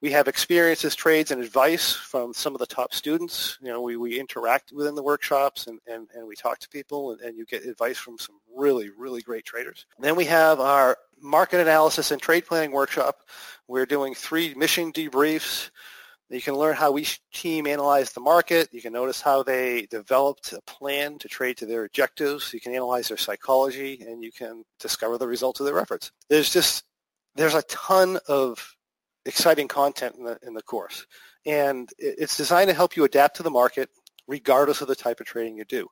[0.01, 3.59] We have experiences, trades, and advice from some of the top students.
[3.61, 7.11] You know, we, we interact within the workshops and, and, and we talk to people
[7.11, 9.87] and, and you get advice from some really, really great traders.
[9.99, 13.23] then we have our market analysis and trade planning workshop.
[13.67, 15.71] We're doing three mission debriefs.
[16.31, 18.69] You can learn how each team analyzed the market.
[18.71, 22.53] You can notice how they developed a plan to trade to their objectives.
[22.53, 26.13] You can analyze their psychology, and you can discover the results of their efforts.
[26.29, 26.85] There's just
[27.35, 28.75] there's a ton of
[29.25, 31.07] exciting content in the in the course,
[31.47, 33.89] and it's designed to help you adapt to the market
[34.27, 35.89] regardless of the type of trading you do.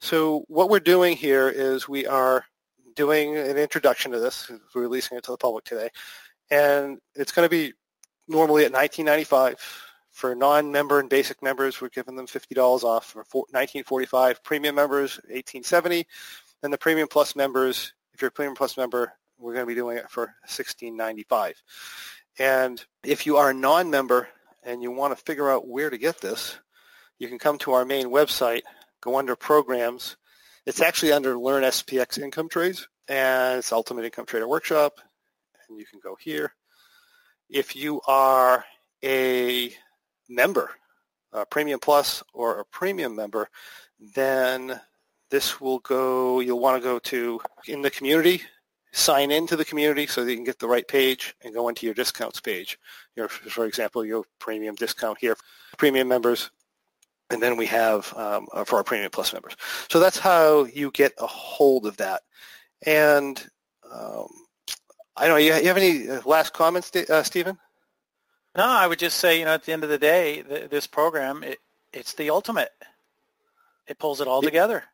[0.00, 2.44] So what we're doing here is we are
[2.94, 4.50] doing an introduction to this.
[4.74, 5.88] We're releasing it to the public today,
[6.50, 7.72] and it's going to be
[8.28, 9.56] normally at 19.95
[10.10, 11.80] for non-member and basic members.
[11.80, 14.44] We're giving them $50 off for 19.45.
[14.44, 16.04] Premium members 18.70,
[16.62, 19.74] and the Premium Plus members, if you're a Premium Plus member, we're going to be
[19.74, 21.54] doing it for 16.95.
[22.38, 24.28] And if you are a non-member
[24.62, 26.56] and you want to figure out where to get this,
[27.18, 28.62] you can come to our main website,
[29.00, 30.16] go under programs.
[30.66, 34.94] It's actually under Learn SPX Income Trades, and it's Ultimate Income Trader Workshop.
[35.68, 36.52] And you can go here
[37.52, 38.64] if you are
[39.04, 39.72] a
[40.28, 40.70] member,
[41.32, 43.48] a Premium Plus or a Premium member,
[44.14, 44.80] then
[45.30, 48.42] this will go, you'll want to go to in the community,
[48.92, 51.86] sign into the community so that you can get the right page and go into
[51.86, 52.78] your discounts page.
[53.16, 55.36] Your, for example, your premium discount here,
[55.76, 56.50] premium members,
[57.30, 59.56] and then we have um, uh, for our Premium Plus members.
[59.90, 62.22] So that's how you get a hold of that.
[62.84, 63.42] And
[63.90, 64.28] um,
[65.16, 65.44] I don't know.
[65.44, 67.58] You, have any uh, last comments, uh, Stephen?
[68.56, 70.86] No, I would just say, you know, at the end of the day, the, this
[70.86, 71.58] program, it,
[71.92, 72.70] it's the ultimate.
[73.86, 74.84] It pulls it all it, together.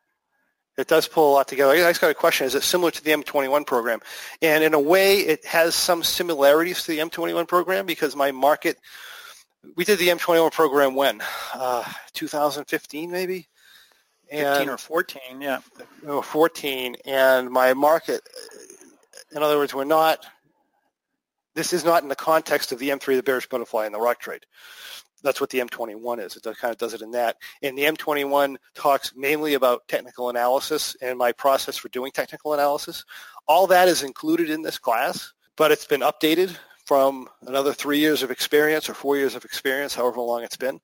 [0.77, 1.73] It does pull a lot together.
[1.73, 2.47] I just got a question.
[2.47, 3.99] Is it similar to the M21 program?
[4.41, 8.77] And in a way, it has some similarities to the M21 program because my market,
[9.75, 11.21] we did the M21 program when?
[11.53, 11.83] Uh,
[12.13, 13.47] 2015 maybe?
[14.31, 15.59] And, 15 or 14, yeah.
[16.07, 16.95] Oh, 14.
[17.03, 18.21] And my market
[19.31, 20.25] in other words, we're not,
[21.55, 24.19] this is not in the context of the M3, the bearish butterfly, and the rock
[24.19, 24.45] trade.
[25.21, 26.37] That's what the M21 is.
[26.37, 27.37] It kind of does it in that.
[27.61, 33.03] And the M21 talks mainly about technical analysis and my process for doing technical analysis.
[33.47, 38.23] All that is included in this class, but it's been updated from another three years
[38.23, 40.79] of experience or four years of experience, however long it's been.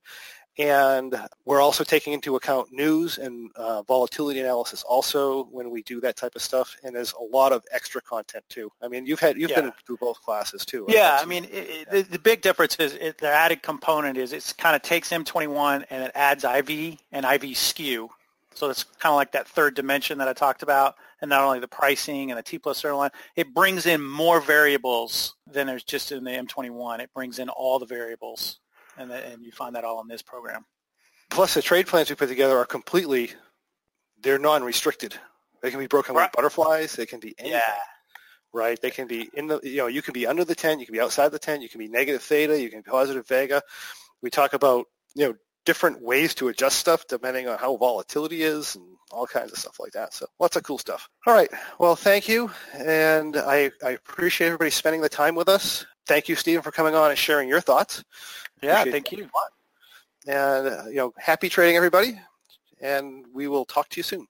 [0.57, 5.99] And we're also taking into account news and uh, volatility analysis also when we do
[6.01, 6.77] that type of stuff.
[6.83, 8.71] And there's a lot of extra content too.
[8.81, 9.61] I mean, you've had you've yeah.
[9.61, 10.85] been through both classes too.
[10.87, 14.31] Yeah, I mean, it, it, the, the big difference is it, the added component is
[14.31, 18.09] it kind of takes M21 and it adds IV and IV skew.
[18.53, 21.59] So it's kind of like that third dimension that I talked about, and not only
[21.59, 25.83] the pricing and the T plus zero line, it brings in more variables than there's
[25.83, 26.99] just in the M21.
[26.99, 28.59] It brings in all the variables
[28.97, 30.65] and, and you find that all in this program.
[31.29, 33.31] Plus, the trade plans we put together are completely,
[34.21, 35.17] they're non-restricted.
[35.61, 36.23] They can be broken right.
[36.23, 36.95] like butterflies.
[36.95, 37.59] They can be anything.
[37.59, 37.75] Yeah.
[38.53, 38.79] Right.
[38.81, 40.79] They can be in the, you know, you can be under the tent.
[40.79, 41.61] You can be outside the tent.
[41.61, 42.61] You can be negative theta.
[42.61, 43.61] You can be positive vega.
[44.21, 44.85] We talk about,
[45.15, 45.35] you know,
[45.65, 49.79] different ways to adjust stuff depending on how volatility is and all kinds of stuff
[49.79, 50.13] like that.
[50.13, 51.09] So lots of cool stuff.
[51.25, 51.49] All right.
[51.79, 52.51] Well, thank you.
[52.73, 55.85] And I, I appreciate everybody spending the time with us.
[56.07, 58.03] Thank you, Stephen, for coming on and sharing your thoughts.
[58.61, 59.29] Yeah, thank you.
[60.27, 62.19] And, uh, you know, happy trading, everybody.
[62.81, 64.27] And we will talk to you soon.